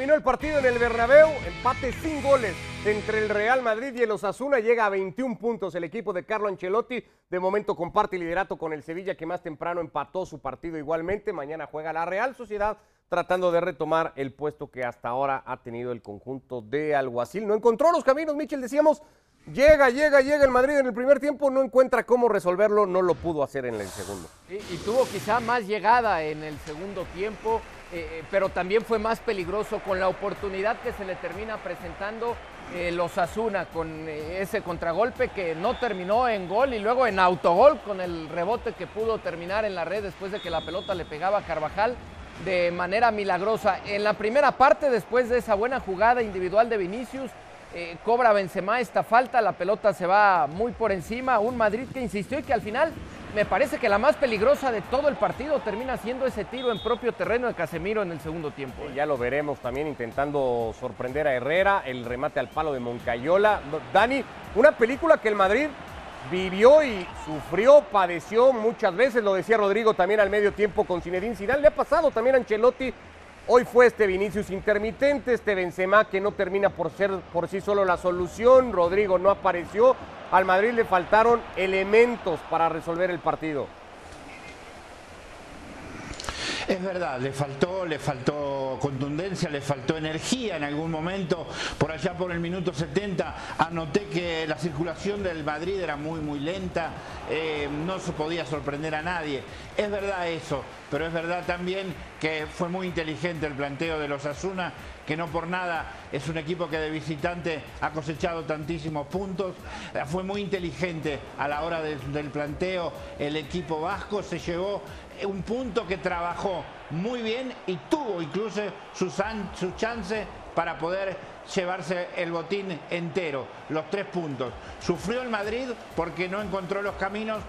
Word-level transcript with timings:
terminó 0.00 0.14
el 0.14 0.22
partido 0.22 0.58
en 0.60 0.64
el 0.64 0.78
Bernabéu, 0.78 1.28
empate 1.46 1.92
sin 1.92 2.22
goles 2.22 2.56
entre 2.86 3.18
el 3.18 3.28
Real 3.28 3.60
Madrid 3.60 3.92
y 3.94 4.00
el 4.00 4.10
Osasuna, 4.10 4.58
llega 4.58 4.86
a 4.86 4.88
21 4.88 5.36
puntos 5.36 5.74
el 5.74 5.84
equipo 5.84 6.14
de 6.14 6.24
Carlo 6.24 6.48
Ancelotti, 6.48 7.04
de 7.28 7.38
momento 7.38 7.76
comparte 7.76 8.16
liderato 8.16 8.56
con 8.56 8.72
el 8.72 8.82
Sevilla 8.82 9.14
que 9.14 9.26
más 9.26 9.42
temprano 9.42 9.82
empató 9.82 10.24
su 10.24 10.38
partido 10.38 10.78
igualmente, 10.78 11.34
mañana 11.34 11.68
juega 11.70 11.92
la 11.92 12.06
Real 12.06 12.34
Sociedad 12.34 12.78
tratando 13.10 13.52
de 13.52 13.60
retomar 13.60 14.14
el 14.16 14.32
puesto 14.32 14.70
que 14.70 14.84
hasta 14.84 15.10
ahora 15.10 15.42
ha 15.44 15.58
tenido 15.58 15.92
el 15.92 16.00
conjunto 16.00 16.62
de 16.62 16.94
Alguacil. 16.94 17.46
No 17.46 17.54
encontró 17.54 17.92
los 17.92 18.02
caminos, 18.02 18.34
Michel, 18.34 18.62
decíamos, 18.62 19.02
Llega, 19.52 19.88
llega, 19.88 20.20
llega 20.20 20.44
el 20.44 20.50
Madrid 20.50 20.78
en 20.78 20.86
el 20.86 20.92
primer 20.92 21.18
tiempo, 21.18 21.50
no 21.50 21.62
encuentra 21.62 22.04
cómo 22.04 22.28
resolverlo, 22.28 22.86
no 22.86 23.02
lo 23.02 23.14
pudo 23.14 23.42
hacer 23.42 23.64
en 23.64 23.74
el 23.74 23.88
segundo. 23.88 24.28
Y, 24.48 24.76
tuvo 24.84 25.06
quizá 25.06 25.40
más 25.40 25.66
llegada 25.66 26.22
en 26.22 26.44
el 26.44 26.58
segundo 26.60 27.04
tiempo, 27.14 27.60
eh, 27.92 28.06
eh, 28.20 28.24
pero 28.30 28.50
también 28.50 28.84
fue 28.84 29.00
más 29.00 29.18
peligroso 29.18 29.80
con 29.80 29.98
la 29.98 30.06
oportunidad 30.06 30.78
que 30.80 30.92
se 30.92 31.04
le 31.04 31.16
termina 31.16 31.56
presentando 31.56 32.36
eh, 32.72 32.92
los 32.92 33.18
Asuna 33.18 33.64
con 33.64 34.08
ese 34.08 34.62
contragolpe 34.62 35.28
que 35.28 35.56
no 35.56 35.76
terminó 35.76 36.28
en 36.28 36.48
gol 36.48 36.72
y 36.72 36.78
luego 36.78 37.08
en 37.08 37.18
autogol 37.18 37.80
con 37.80 38.00
el 38.00 38.28
rebote 38.28 38.74
que 38.74 38.86
pudo 38.86 39.18
terminar 39.18 39.64
en 39.64 39.74
la 39.74 39.84
red 39.84 40.04
después 40.04 40.30
de 40.30 40.40
que 40.40 40.50
la 40.50 40.60
pelota 40.60 40.94
le 40.94 41.04
pegaba 41.04 41.38
a 41.38 41.42
Carvajal 41.42 41.96
de 42.44 42.70
manera 42.70 43.10
milagrosa. 43.10 43.80
En 43.84 44.04
la 44.04 44.12
primera 44.12 44.52
parte, 44.52 44.88
después 44.88 45.28
de 45.28 45.38
esa 45.38 45.54
buena 45.54 45.80
jugada 45.80 46.22
individual 46.22 46.70
de 46.70 46.76
Vinicius, 46.76 47.30
cobra 48.04 48.32
Benzema 48.32 48.80
esta 48.80 49.02
falta, 49.02 49.40
la 49.40 49.52
pelota 49.52 49.92
se 49.92 50.06
va 50.06 50.46
muy 50.46 50.72
por 50.72 50.90
encima, 50.90 51.38
un 51.38 51.56
Madrid 51.56 51.86
que 51.92 52.00
insistió 52.00 52.38
y 52.38 52.42
que 52.42 52.54
al 52.54 52.62
final 52.62 52.92
me 53.34 53.44
parece 53.44 53.78
que 53.78 53.88
la 53.88 53.98
más 53.98 54.16
peligrosa 54.16 54.72
de 54.72 54.80
todo 54.82 55.08
el 55.08 55.16
partido 55.16 55.60
termina 55.60 55.96
siendo 55.96 56.26
ese 56.26 56.44
tiro 56.44 56.72
en 56.72 56.82
propio 56.82 57.12
terreno 57.12 57.46
de 57.46 57.54
Casemiro 57.54 58.02
en 58.02 58.12
el 58.12 58.20
segundo 58.20 58.50
tiempo. 58.50 58.82
ya 58.94 59.06
lo 59.06 59.16
veremos 59.16 59.60
también 59.60 59.86
intentando 59.86 60.74
sorprender 60.78 61.28
a 61.28 61.34
Herrera, 61.34 61.82
el 61.84 62.04
remate 62.04 62.40
al 62.40 62.48
palo 62.48 62.72
de 62.72 62.80
Moncayola. 62.80 63.60
Dani, 63.92 64.24
una 64.56 64.72
película 64.72 65.18
que 65.18 65.28
el 65.28 65.36
Madrid 65.36 65.68
vivió 66.30 66.82
y 66.82 67.06
sufrió, 67.24 67.82
padeció 67.82 68.52
muchas 68.52 68.94
veces, 68.94 69.22
lo 69.22 69.34
decía 69.34 69.56
Rodrigo 69.56 69.94
también 69.94 70.20
al 70.20 70.30
medio 70.30 70.52
tiempo 70.52 70.84
con 70.84 71.00
Zinedine 71.00 71.36
Zidane, 71.36 71.62
le 71.62 71.68
ha 71.68 71.74
pasado 71.74 72.10
también 72.10 72.34
a 72.34 72.38
Ancelotti 72.38 72.92
Hoy 73.52 73.64
fue 73.64 73.86
este 73.86 74.06
Vinicius 74.06 74.48
intermitente, 74.50 75.34
este 75.34 75.56
Benzema 75.56 76.04
que 76.04 76.20
no 76.20 76.30
termina 76.30 76.70
por 76.70 76.88
ser 76.92 77.10
por 77.32 77.48
sí 77.48 77.60
solo 77.60 77.84
la 77.84 77.96
solución. 77.96 78.72
Rodrigo 78.72 79.18
no 79.18 79.28
apareció. 79.28 79.96
Al 80.30 80.44
Madrid 80.44 80.70
le 80.70 80.84
faltaron 80.84 81.40
elementos 81.56 82.38
para 82.48 82.68
resolver 82.68 83.10
el 83.10 83.18
partido. 83.18 83.66
Es 86.70 86.80
verdad, 86.80 87.18
le 87.18 87.32
faltó, 87.32 87.84
le 87.84 87.98
faltó 87.98 88.78
contundencia, 88.80 89.50
le 89.50 89.60
faltó 89.60 89.96
energía 89.96 90.56
en 90.56 90.62
algún 90.62 90.88
momento. 90.88 91.48
Por 91.76 91.90
allá 91.90 92.16
por 92.16 92.30
el 92.30 92.38
minuto 92.38 92.72
70 92.72 93.56
anoté 93.58 94.04
que 94.04 94.46
la 94.46 94.56
circulación 94.56 95.24
del 95.24 95.42
Madrid 95.42 95.80
era 95.80 95.96
muy, 95.96 96.20
muy 96.20 96.38
lenta. 96.38 96.92
Eh, 97.28 97.68
no 97.84 97.98
se 97.98 98.12
podía 98.12 98.46
sorprender 98.46 98.94
a 98.94 99.02
nadie. 99.02 99.42
Es 99.76 99.90
verdad 99.90 100.28
eso, 100.28 100.62
pero 100.92 101.08
es 101.08 101.12
verdad 101.12 101.44
también 101.44 101.92
que 102.20 102.46
fue 102.46 102.68
muy 102.68 102.86
inteligente 102.86 103.48
el 103.48 103.54
planteo 103.54 103.98
de 103.98 104.06
los 104.06 104.24
Asuna, 104.24 104.72
que 105.10 105.16
no 105.16 105.26
por 105.26 105.48
nada 105.48 105.86
es 106.12 106.28
un 106.28 106.38
equipo 106.38 106.68
que 106.68 106.78
de 106.78 106.88
visitante 106.88 107.60
ha 107.80 107.90
cosechado 107.90 108.44
tantísimos 108.44 109.08
puntos. 109.08 109.56
Eh, 109.92 110.04
fue 110.06 110.22
muy 110.22 110.40
inteligente 110.40 111.18
a 111.36 111.48
la 111.48 111.62
hora 111.62 111.82
del 111.82 112.30
planteo. 112.30 112.92
El 113.18 113.34
equipo 113.34 113.80
vasco 113.80 114.22
se 114.22 114.38
llevó 114.38 114.82
un 115.24 115.42
punto 115.42 115.84
que 115.84 115.96
trabajó 115.96 116.62
muy 116.90 117.22
bien 117.22 117.52
y 117.66 117.74
tuvo 117.90 118.22
incluso 118.22 118.60
su, 118.94 119.10
su 119.10 119.72
chance 119.76 120.24
para 120.54 120.78
poder 120.78 121.16
llevarse 121.56 122.10
el 122.16 122.30
botín 122.30 122.78
entero, 122.88 123.48
los 123.70 123.90
tres 123.90 124.06
puntos. 124.06 124.52
Sufrió 124.80 125.22
el 125.22 125.28
Madrid 125.28 125.70
porque 125.96 126.28
no 126.28 126.40
encontró 126.40 126.82
los 126.82 126.94
caminos, 126.94 127.42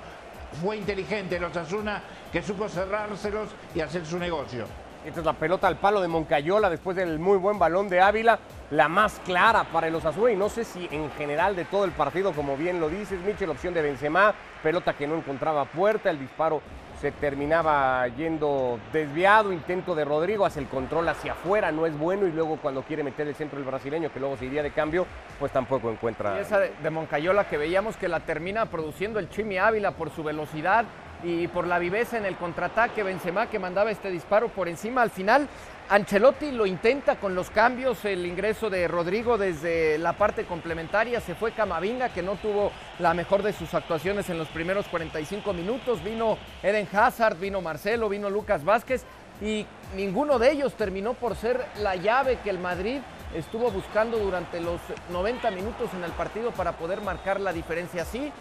fue 0.63 0.77
inteligente 0.77 1.39
los 1.39 1.55
Asuna 1.55 2.01
que 2.31 2.41
supo 2.41 2.67
cerrárselos 2.67 3.49
y 3.75 3.81
hacer 3.81 4.03
su 4.03 4.17
negocio. 4.17 4.65
Esta 5.05 5.19
es 5.19 5.25
la 5.25 5.33
pelota 5.33 5.67
al 5.67 5.77
palo 5.77 5.99
de 5.99 6.07
Moncayola 6.07 6.69
después 6.69 6.95
del 6.95 7.17
muy 7.17 7.37
buen 7.37 7.57
balón 7.57 7.89
de 7.89 8.01
Ávila, 8.01 8.37
la 8.69 8.87
más 8.87 9.19
clara 9.25 9.63
para 9.63 9.87
el 9.87 9.95
Osasuna 9.95 10.31
y 10.31 10.35
no 10.35 10.47
sé 10.47 10.63
si 10.63 10.87
en 10.91 11.09
general 11.13 11.55
de 11.55 11.65
todo 11.65 11.85
el 11.85 11.91
partido, 11.91 12.33
como 12.33 12.55
bien 12.55 12.79
lo 12.79 12.87
dices, 12.87 13.19
Michel, 13.21 13.49
opción 13.49 13.73
de 13.73 13.81
Benzema, 13.81 14.35
pelota 14.61 14.93
que 14.93 15.07
no 15.07 15.15
encontraba 15.15 15.65
puerta, 15.65 16.11
el 16.11 16.19
disparo 16.19 16.61
se 17.01 17.11
terminaba 17.11 18.07
yendo 18.09 18.79
desviado, 18.93 19.51
intento 19.51 19.95
de 19.95 20.05
Rodrigo, 20.05 20.45
hace 20.45 20.59
el 20.59 20.67
control 20.67 21.09
hacia 21.09 21.31
afuera, 21.31 21.71
no 21.71 21.87
es 21.87 21.97
bueno 21.97 22.27
y 22.27 22.31
luego 22.31 22.57
cuando 22.57 22.83
quiere 22.83 23.03
meter 23.03 23.27
el 23.27 23.33
centro 23.33 23.57
del 23.57 23.67
brasileño, 23.67 24.13
que 24.13 24.19
luego 24.19 24.37
se 24.37 24.45
iría 24.45 24.61
de 24.61 24.69
cambio, 24.69 25.07
pues 25.39 25.51
tampoco 25.51 25.89
encuentra. 25.89 26.37
Y 26.37 26.41
esa 26.41 26.59
de, 26.59 26.89
Moncayola 26.91 27.49
que 27.49 27.57
veíamos 27.57 27.97
que 27.97 28.07
la 28.07 28.19
termina 28.19 28.67
produciendo 28.67 29.17
el 29.17 29.29
Chimi 29.29 29.57
Ávila 29.57 29.93
por 29.93 30.11
su 30.11 30.23
velocidad 30.23 30.85
y 31.23 31.47
por 31.47 31.67
la 31.67 31.79
viveza 31.79 32.17
en 32.17 32.25
el 32.25 32.35
contraataque, 32.35 33.03
Benzema 33.03 33.47
que 33.47 33.59
mandaba 33.59 33.91
este 33.91 34.09
disparo 34.09 34.49
por 34.49 34.67
encima, 34.67 35.01
al 35.01 35.11
final 35.11 35.47
Ancelotti 35.89 36.51
lo 36.51 36.65
intenta 36.65 37.17
con 37.17 37.35
los 37.35 37.49
cambios, 37.49 38.05
el 38.05 38.25
ingreso 38.25 38.69
de 38.69 38.87
Rodrigo 38.87 39.37
desde 39.37 39.97
la 39.97 40.13
parte 40.13 40.45
complementaria, 40.45 41.19
se 41.19 41.35
fue 41.35 41.51
Camavinga 41.51 42.09
que 42.09 42.23
no 42.23 42.35
tuvo 42.35 42.71
la 42.99 43.13
mejor 43.13 43.43
de 43.43 43.53
sus 43.53 43.73
actuaciones 43.73 44.29
en 44.29 44.37
los 44.37 44.47
primeros 44.47 44.87
45 44.87 45.53
minutos, 45.53 46.03
vino 46.03 46.37
Eden 46.63 46.87
Hazard, 46.91 47.37
vino 47.37 47.61
Marcelo, 47.61 48.09
vino 48.09 48.29
Lucas 48.29 48.63
Vázquez 48.63 49.03
y 49.41 49.65
ninguno 49.95 50.39
de 50.39 50.51
ellos 50.51 50.75
terminó 50.75 51.13
por 51.13 51.35
ser 51.35 51.65
la 51.79 51.95
llave 51.95 52.39
que 52.43 52.49
el 52.49 52.59
Madrid 52.59 53.01
estuvo 53.35 53.71
buscando 53.71 54.17
durante 54.17 54.59
los 54.59 54.79
90 55.09 55.51
minutos 55.51 55.89
en 55.93 56.03
el 56.03 56.11
partido 56.11 56.51
para 56.51 56.73
poder 56.73 57.01
marcar 57.01 57.39
la 57.39 57.53
diferencia. 57.53 58.05
Sí, 58.05 58.31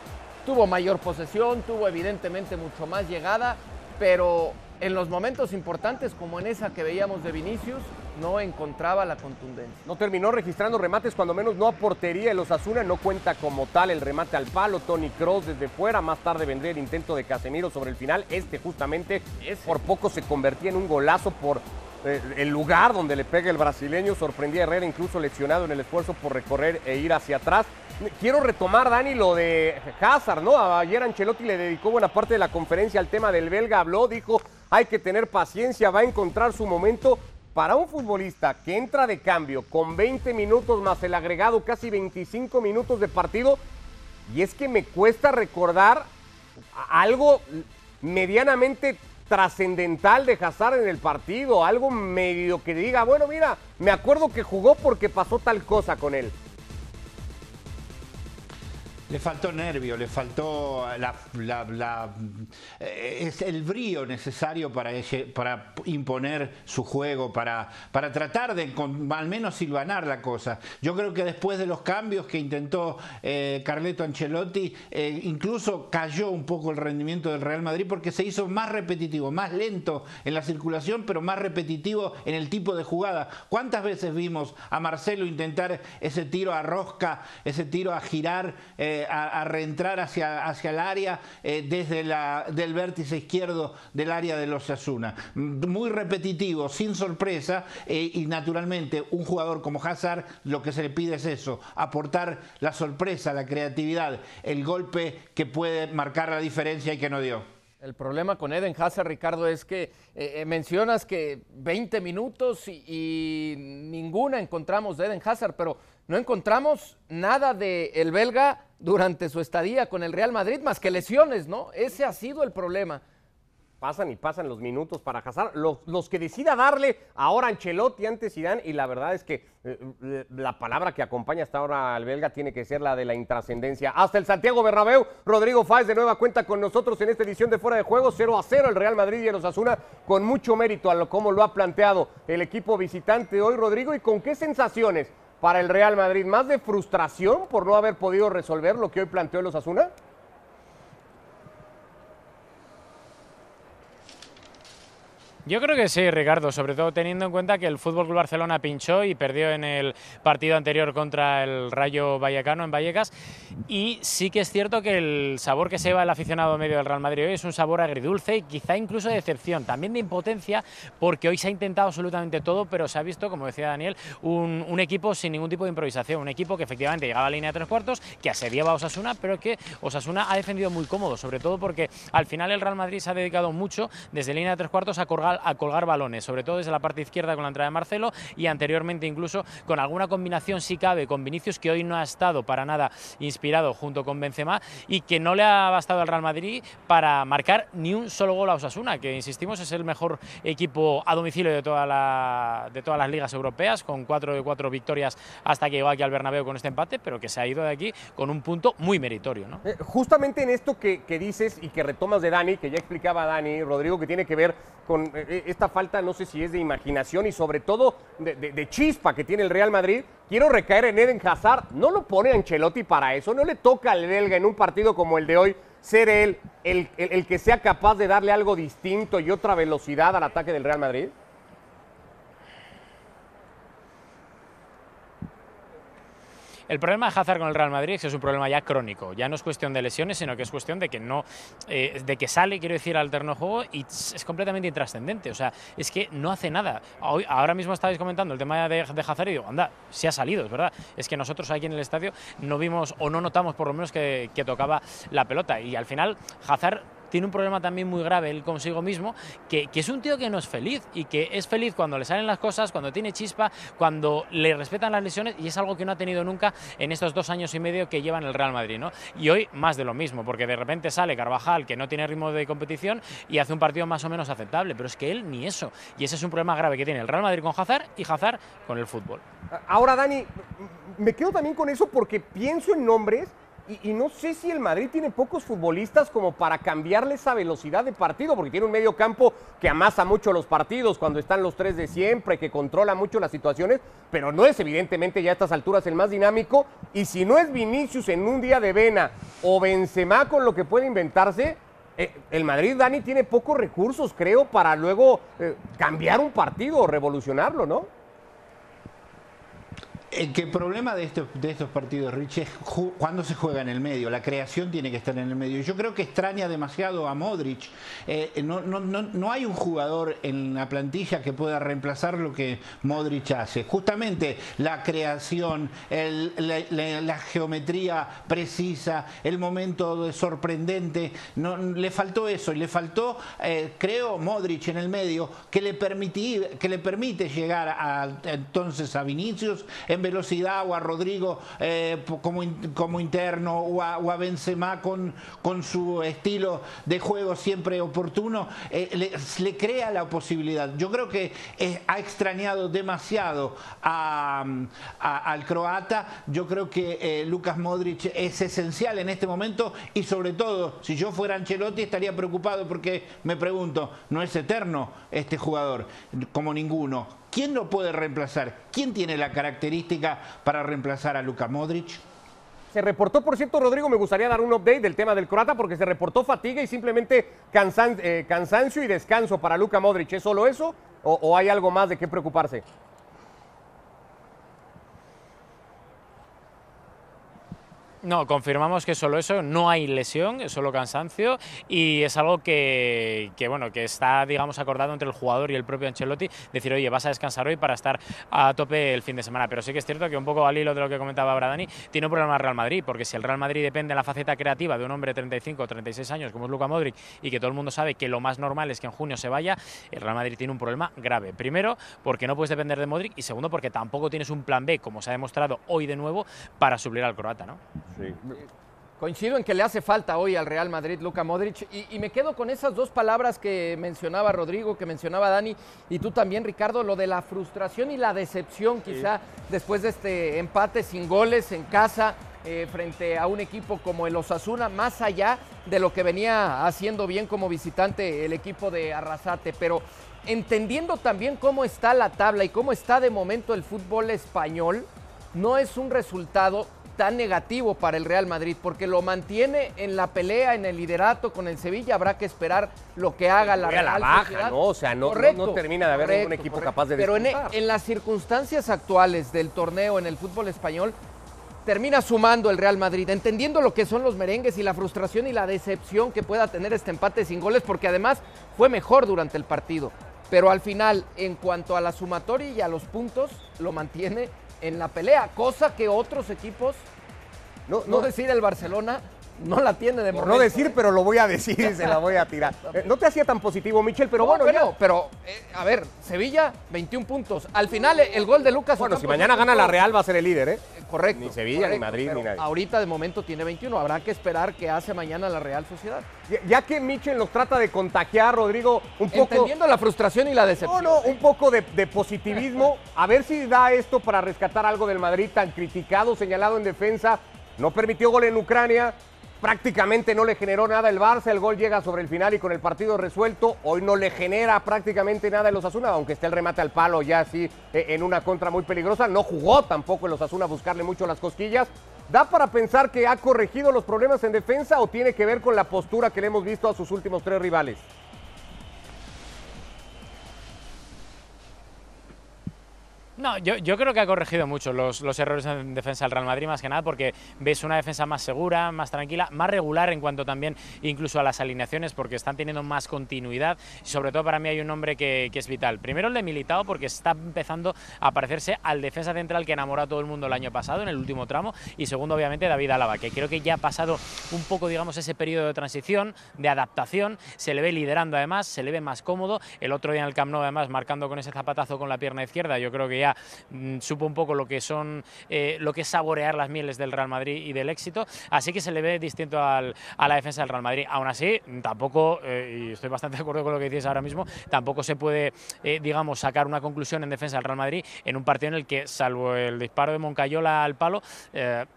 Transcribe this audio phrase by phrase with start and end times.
[0.50, 3.54] tuvo mayor posesión, tuvo evidentemente mucho más llegada,
[4.00, 7.80] pero en los momentos importantes, como en esa que veíamos de Vinicius,
[8.20, 9.76] no encontraba la contundencia.
[9.86, 12.32] No terminó registrando remates, cuando menos no a portería.
[12.32, 14.80] El Osasuna no cuenta como tal el remate al palo.
[14.80, 16.00] Tony Cross desde fuera.
[16.00, 18.24] Más tarde vendría el intento de Casemiro sobre el final.
[18.28, 19.22] Este justamente
[19.64, 21.60] por poco se convertía en un golazo por
[22.04, 24.14] el lugar donde le pega el brasileño.
[24.14, 27.66] Sorprendía a Herrera, incluso lesionado en el esfuerzo por recorrer e ir hacia atrás.
[28.20, 30.56] Quiero retomar, Dani, lo de Hazard, ¿no?
[30.56, 33.80] Ayer Ancelotti le dedicó buena parte de la conferencia al tema del belga.
[33.80, 34.40] Habló, dijo,
[34.70, 37.18] hay que tener paciencia, va a encontrar su momento.
[37.52, 42.60] Para un futbolista que entra de cambio con 20 minutos más el agregado, casi 25
[42.60, 43.58] minutos de partido,
[44.32, 46.04] y es que me cuesta recordar
[46.88, 47.40] algo
[48.02, 48.96] medianamente
[49.30, 54.42] trascendental de Hazard en el partido, algo medio que diga, bueno, mira, me acuerdo que
[54.42, 56.32] jugó porque pasó tal cosa con él.
[59.10, 62.14] Le faltó nervio, le faltó la,
[62.78, 64.92] eh, es el brío necesario para,
[65.34, 68.72] para imponer su juego, para, para tratar de
[69.10, 70.60] al menos silvanar la cosa.
[70.80, 76.30] Yo creo que después de los cambios que intentó eh, Carleto Ancelotti, eh, incluso cayó
[76.30, 80.34] un poco el rendimiento del Real Madrid porque se hizo más repetitivo, más lento en
[80.34, 83.28] la circulación, pero más repetitivo en el tipo de jugada.
[83.48, 88.54] ¿Cuántas veces vimos a Marcelo intentar ese tiro a rosca, ese tiro a girar?
[89.08, 94.46] A, reentrar hacia, hacia el área eh, desde la, del vértice izquierdo del área de
[94.46, 95.14] los Asuna.
[95.34, 100.90] Muy repetitivo, sin sorpresa eh, y naturalmente un jugador como Hazard lo que se le
[100.90, 106.94] pide es eso, aportar la sorpresa, la creatividad, el golpe que puede marcar la diferencia
[106.94, 107.60] y que no dio.
[107.80, 113.54] El problema con Eden Hazard, Ricardo, es que eh, eh, mencionas que 20 minutos y,
[113.56, 119.88] ninguna encontramos de Eden Hazard, pero no encontramos nada de el belga durante su estadía
[119.88, 121.70] con el Real Madrid, más que lesiones, ¿no?
[121.72, 123.02] Ese ha sido el problema
[123.80, 128.60] pasan y pasan los minutos para Hazard, los, que decida darle ahora Ancelotti antes Zidane
[128.64, 132.30] y la verdad es que eh, eh, la palabra que acompaña hasta ahora al belga
[132.30, 133.90] tiene que ser la de la intrascendencia.
[133.90, 137.58] Hasta el Santiago Bernabéu, Rodrigo Fáez de nueva cuenta con nosotros en esta edición de
[137.58, 140.90] Fuera de Juego, 0 a 0 el Real Madrid y el Osasuna con mucho mérito
[140.90, 145.10] a lo como lo ha planteado el equipo visitante hoy Rodrigo y con qué sensaciones
[145.40, 149.06] para el Real Madrid, más de frustración por no haber podido resolver lo que hoy
[149.06, 149.90] planteó el Osasuna.
[155.50, 158.60] Yo creo que sí, Ricardo, sobre todo teniendo en cuenta que el Fútbol Club Barcelona
[158.60, 163.12] pinchó y perdió en el partido anterior contra el Rayo Vallecano en Vallecas.
[163.66, 166.86] Y sí que es cierto que el sabor que se lleva el aficionado medio del
[166.86, 170.62] Real Madrid hoy es un sabor agridulce y quizá incluso de decepción, también de impotencia,
[171.00, 174.78] porque hoy se ha intentado absolutamente todo, pero se ha visto, como decía Daniel, un,
[174.78, 177.58] equipo sin ningún tipo de improvisación, un equipo que efectivamente llegaba a la línea de
[177.58, 181.58] tres cuartos, que asediaba a Osasuna, pero que Osasuna ha defendido muy cómodo, sobre todo
[181.58, 184.98] porque al final el Real Madrid se ha dedicado mucho desde línea de tres cuartos
[185.00, 187.72] a colgar a colgar balones, sobre todo desde la parte izquierda con la entrada de
[187.72, 192.02] Marcelo y anteriormente incluso con alguna combinación si cabe con Vinicius que hoy no ha
[192.02, 196.22] estado para nada inspirado junto con Benzema y que no le ha bastado al Real
[196.22, 201.02] Madrid para marcar ni un solo gol a Osasuna, que insistimos es el mejor equipo
[201.06, 205.16] a domicilio de, toda la, de todas las ligas europeas, con cuatro de cuatro victorias
[205.44, 207.70] hasta que llegó aquí al Bernabéu con este empate, pero que se ha ido de
[207.70, 209.48] aquí con un punto muy meritorio.
[209.48, 209.60] ¿no?
[209.64, 213.26] Eh, justamente en esto que, que, dices y que retomas de Dani, que ya explicaba
[213.26, 214.54] Dani, Rodrigo, que tiene que ver
[214.86, 219.14] con eh, esta falta, no sé si es de imaginación y sobre todo de, chispa
[219.14, 221.70] que tiene el Real Madrid, quiero recaer en Eden Hazard.
[221.72, 225.18] No lo pone Ancelotti para eso, no le toca al belga en un partido como
[225.18, 229.30] el de hoy ser él el, el que sea capaz de darle algo distinto y
[229.30, 231.08] otra velocidad al ataque del Real Madrid.
[236.70, 239.12] El problema de Hazard con el Real Madrid es que es un problema ya crónico.
[239.12, 241.24] Ya no es cuestión de lesiones, sino que es cuestión de que no,
[241.66, 245.32] eh, de que sale, quiero decir, al terreno juego y es completamente intrascendente.
[245.32, 246.80] O sea, es que no hace nada.
[247.00, 250.12] Hoy, ahora mismo estabais comentando el tema de, de Hazard y digo, anda, se ha
[250.12, 250.72] salido, es verdad.
[250.96, 253.90] Es que nosotros aquí en el estadio no vimos o no notamos por lo menos
[253.90, 254.80] que, que tocaba
[255.10, 255.60] la pelota.
[255.60, 259.14] Y al final, Hazard tiene un problema también muy grave él consigo mismo,
[259.48, 262.26] que, es un tío que no es feliz y que es feliz cuando le salen
[262.26, 265.92] las cosas, cuando tiene chispa, cuando le respetan las lesiones y es algo que no
[265.92, 268.78] ha tenido nunca en estos dos años y medio que lleva en el Real Madrid.
[268.78, 268.92] ¿no?
[269.18, 272.32] Y hoy más de lo mismo, porque de repente sale Carvajal, que no tiene ritmo
[272.32, 275.46] de competición, y hace un partido más o menos aceptable, pero es que él ni
[275.46, 275.72] eso.
[275.98, 278.38] Y ese es un problema grave que tiene el Real Madrid con Hazard y Hazard
[278.66, 279.20] con el fútbol.
[279.66, 280.24] Ahora, Dani,
[280.98, 283.28] me quedo también con eso porque pienso en nombres
[283.82, 287.92] y, no sé si el Madrid tiene pocos futbolistas como para cambiarle esa velocidad de
[287.92, 291.76] partido, porque tiene un medio campo que amasa mucho los partidos cuando están los tres
[291.76, 293.80] de siempre, que controla mucho las situaciones,
[294.10, 296.66] pero no es evidentemente ya a estas alturas el más dinámico.
[296.92, 299.10] Y si no es Vinicius en un día de vena
[299.42, 301.56] o Benzema con lo que puede inventarse,
[301.96, 306.86] eh, el Madrid, Dani, tiene pocos recursos, creo, para luego eh, cambiar un partido o
[306.86, 307.99] revolucionarlo, ¿no?
[310.12, 312.48] El problema de estos, partidos, Rich, es
[312.98, 314.10] cuando se juega en el medio.
[314.10, 315.62] La creación tiene que estar en el medio.
[315.62, 317.60] Yo creo que extraña demasiado a Modric.
[318.08, 323.62] Eh, no, hay un jugador en la plantilla que pueda reemplazar lo que Modric hace.
[323.62, 331.12] Justamente la creación, la, geometría precisa, el momento sorprendente.
[331.36, 336.40] Le faltó eso y le faltó, eh, creo, Modric en el medio que le, permití,
[336.82, 339.64] permite llegar a, entonces a Vinicius
[340.00, 342.42] velocidad o a Rodrigo eh, como,
[342.74, 349.56] como interno o a, Benzema con, con su estilo de juego siempre oportuno, eh, le,
[349.56, 350.76] crea la posibilidad.
[350.76, 356.24] Yo creo que eh, ha extrañado demasiado al croata.
[356.26, 361.12] Yo creo que Lucas Modric es esencial en este momento y sobre todo, si yo
[361.12, 365.86] fuera Ancelotti estaría preocupado porque me pregunto, no es eterno este jugador
[366.32, 368.54] como ninguno ¿Quién lo puede reemplazar?
[368.72, 371.88] ¿Quién tiene la característica para reemplazar a Luka Modric?
[372.72, 375.76] Se reportó, por cierto, Rodrigo, me gustaría dar un update del tema del croata porque
[375.76, 380.12] se reportó fatiga y simplemente eh, cansancio y descanso para Luka Modric.
[380.12, 382.62] ¿Es solo eso o hay algo más de qué preocuparse?
[388.02, 391.38] No, confirmamos que solo eso, no hay lesión, es solo cansancio
[391.68, 395.64] y es algo que, que, bueno, que está, digamos, acordado entre el jugador y el
[395.64, 399.22] propio Ancelotti, decir, oye, vas a descansar hoy para estar a tope el fin de
[399.22, 399.48] semana.
[399.48, 401.68] Pero sí que es cierto que un poco al hilo de lo que comentaba Bradani,
[401.90, 404.34] tiene un problema el Real Madrid, porque si el Real Madrid depende de la faceta
[404.34, 407.38] creativa de un hombre de 35 o 36 años como es Luka Modric y que
[407.38, 409.58] todo el mundo sabe que lo más normal es que en junio se vaya,
[409.90, 411.34] el Real Madrid tiene un problema grave.
[411.34, 414.78] Primero, porque no puedes depender de Modric y segundo, porque tampoco tienes un plan B,
[414.78, 416.24] como se ha demostrado hoy de nuevo,
[416.58, 417.58] para suplir al croata, ¿no?
[418.98, 422.10] Coincido en que le hace falta hoy al Real Madrid Luka Modric y, y, me
[422.10, 425.56] quedo con esas dos palabras que mencionaba Rodrigo, que mencionaba Dani
[425.88, 429.22] y tú también Ricardo, lo de la frustración y la decepción quizá sí.
[429.48, 434.16] después de este empate sin goles en casa eh, frente a un equipo como el
[434.16, 439.52] Osasuna, más allá de lo que venía haciendo bien como visitante el equipo de Arrasate,
[439.58, 439.82] pero
[440.24, 444.86] entendiendo también cómo está la tabla y cómo está de momento el fútbol español,
[445.34, 446.66] no es un resultado
[446.96, 451.32] tan negativo para el Real Madrid, porque lo mantiene en la pelea, en el liderato
[451.32, 451.94] con el Sevilla.
[451.94, 454.50] Habrá que esperar lo que haga la Real la baja, Sociedad.
[454.50, 454.60] ¿no?
[454.60, 456.70] O sea, no, correcto, no, termina de haber correcto, ningún equipo correcto.
[456.70, 460.92] capaz de Pero en, en, las circunstancias actuales del torneo en el fútbol español,
[461.64, 465.32] termina sumando el Real Madrid, entendiendo lo que son los merengues y la frustración y
[465.32, 468.18] la decepción que pueda tener este empate sin goles, porque además
[468.56, 469.92] fue mejor durante el partido.
[470.30, 474.28] Pero al final, en cuanto a la sumatoria y a los puntos, lo mantiene
[474.60, 476.76] en la pelea, cosa que otros equipos,
[477.68, 479.00] no, no decir el Barcelona,
[479.44, 482.16] no la tiene de Por no decir, pero lo voy a decir, se la voy
[482.16, 482.54] a tirar.
[482.72, 484.44] Eh, no te hacía tan positivo, Michel, pero no, bueno.
[484.44, 487.48] Pero, pero eh, a ver, Sevilla, 21 puntos.
[487.52, 488.78] Al final, el gol de Lucas.
[488.78, 490.58] Bueno, si mañana gana la Real, va a ser el líder, ¿eh?
[490.90, 491.24] Correcto.
[491.24, 492.40] Ni Sevilla, correcto, ni Madrid, ni nadie.
[492.40, 493.78] Ahorita, de momento, tiene 21.
[493.78, 496.02] Habrá que esperar qué hace mañana la Real Sociedad.
[496.28, 499.34] Ya, ya que Michel nos trata de contagiar, Rodrigo, un poco.
[499.34, 500.82] Entendiendo la frustración y la decepción.
[500.82, 502.78] No, no, un poco de, de positivismo.
[502.96, 507.20] A ver si da esto para rescatar algo del Madrid tan criticado, señalado en defensa.
[507.58, 508.94] No permitió gol en Ucrania,
[509.40, 512.52] prácticamente no le generó nada el Barça, el gol llega sobre el final y con
[512.52, 516.60] el partido resuelto, hoy no le genera prácticamente nada el Osasuna, aunque esté el remate
[516.60, 520.44] al palo ya así eh, en una contra muy peligrosa, no jugó tampoco el Osasuna
[520.44, 521.68] a buscarle mucho las cosquillas.
[522.10, 525.54] ¿Da para pensar que ha corregido los problemas en defensa o tiene que ver con
[525.54, 527.78] la postura que le hemos visto a sus últimos tres rivales?
[533.20, 536.24] No, yo, yo, creo que ha corregido mucho los, los, errores en defensa del Real
[536.24, 540.00] Madrid, más que nada porque ves una defensa más segura, más tranquila, más regular en
[540.00, 543.58] cuanto también incluso a las alineaciones, porque están teniendo más continuidad.
[543.84, 545.80] Y sobre todo para mí hay un nombre que, que es vital.
[545.80, 549.86] Primero el de Militao, porque está empezando a parecerse al defensa central que enamoró a
[549.86, 551.52] todo el mundo el año pasado, en el último tramo.
[551.76, 553.98] Y segundo, obviamente, David Álava, que creo que ya ha pasado
[554.32, 557.18] un poco, digamos, ese periodo de transición, de adaptación.
[557.36, 559.40] Se le ve liderando además, se le ve más cómodo.
[559.60, 562.22] El otro día en el Camp Nou, además, marcando con ese zapatazo con la pierna
[562.22, 563.09] izquierda, yo creo que ya
[563.50, 566.92] Mm, supo un poco lo que son eh, lo que es saborear las mieles del
[566.92, 570.42] Real Madrid y del éxito, así que se le ve distinto al, a la defensa
[570.42, 570.84] del Real Madrid.
[570.88, 574.26] Aún así, tampoco, eh, y estoy bastante de acuerdo con lo que dices ahora mismo,
[574.48, 578.24] tampoco se puede, eh, digamos, sacar una conclusión en defensa del Real Madrid en un
[578.24, 581.02] partido en el que, salvo el disparo de Moncayola al palo,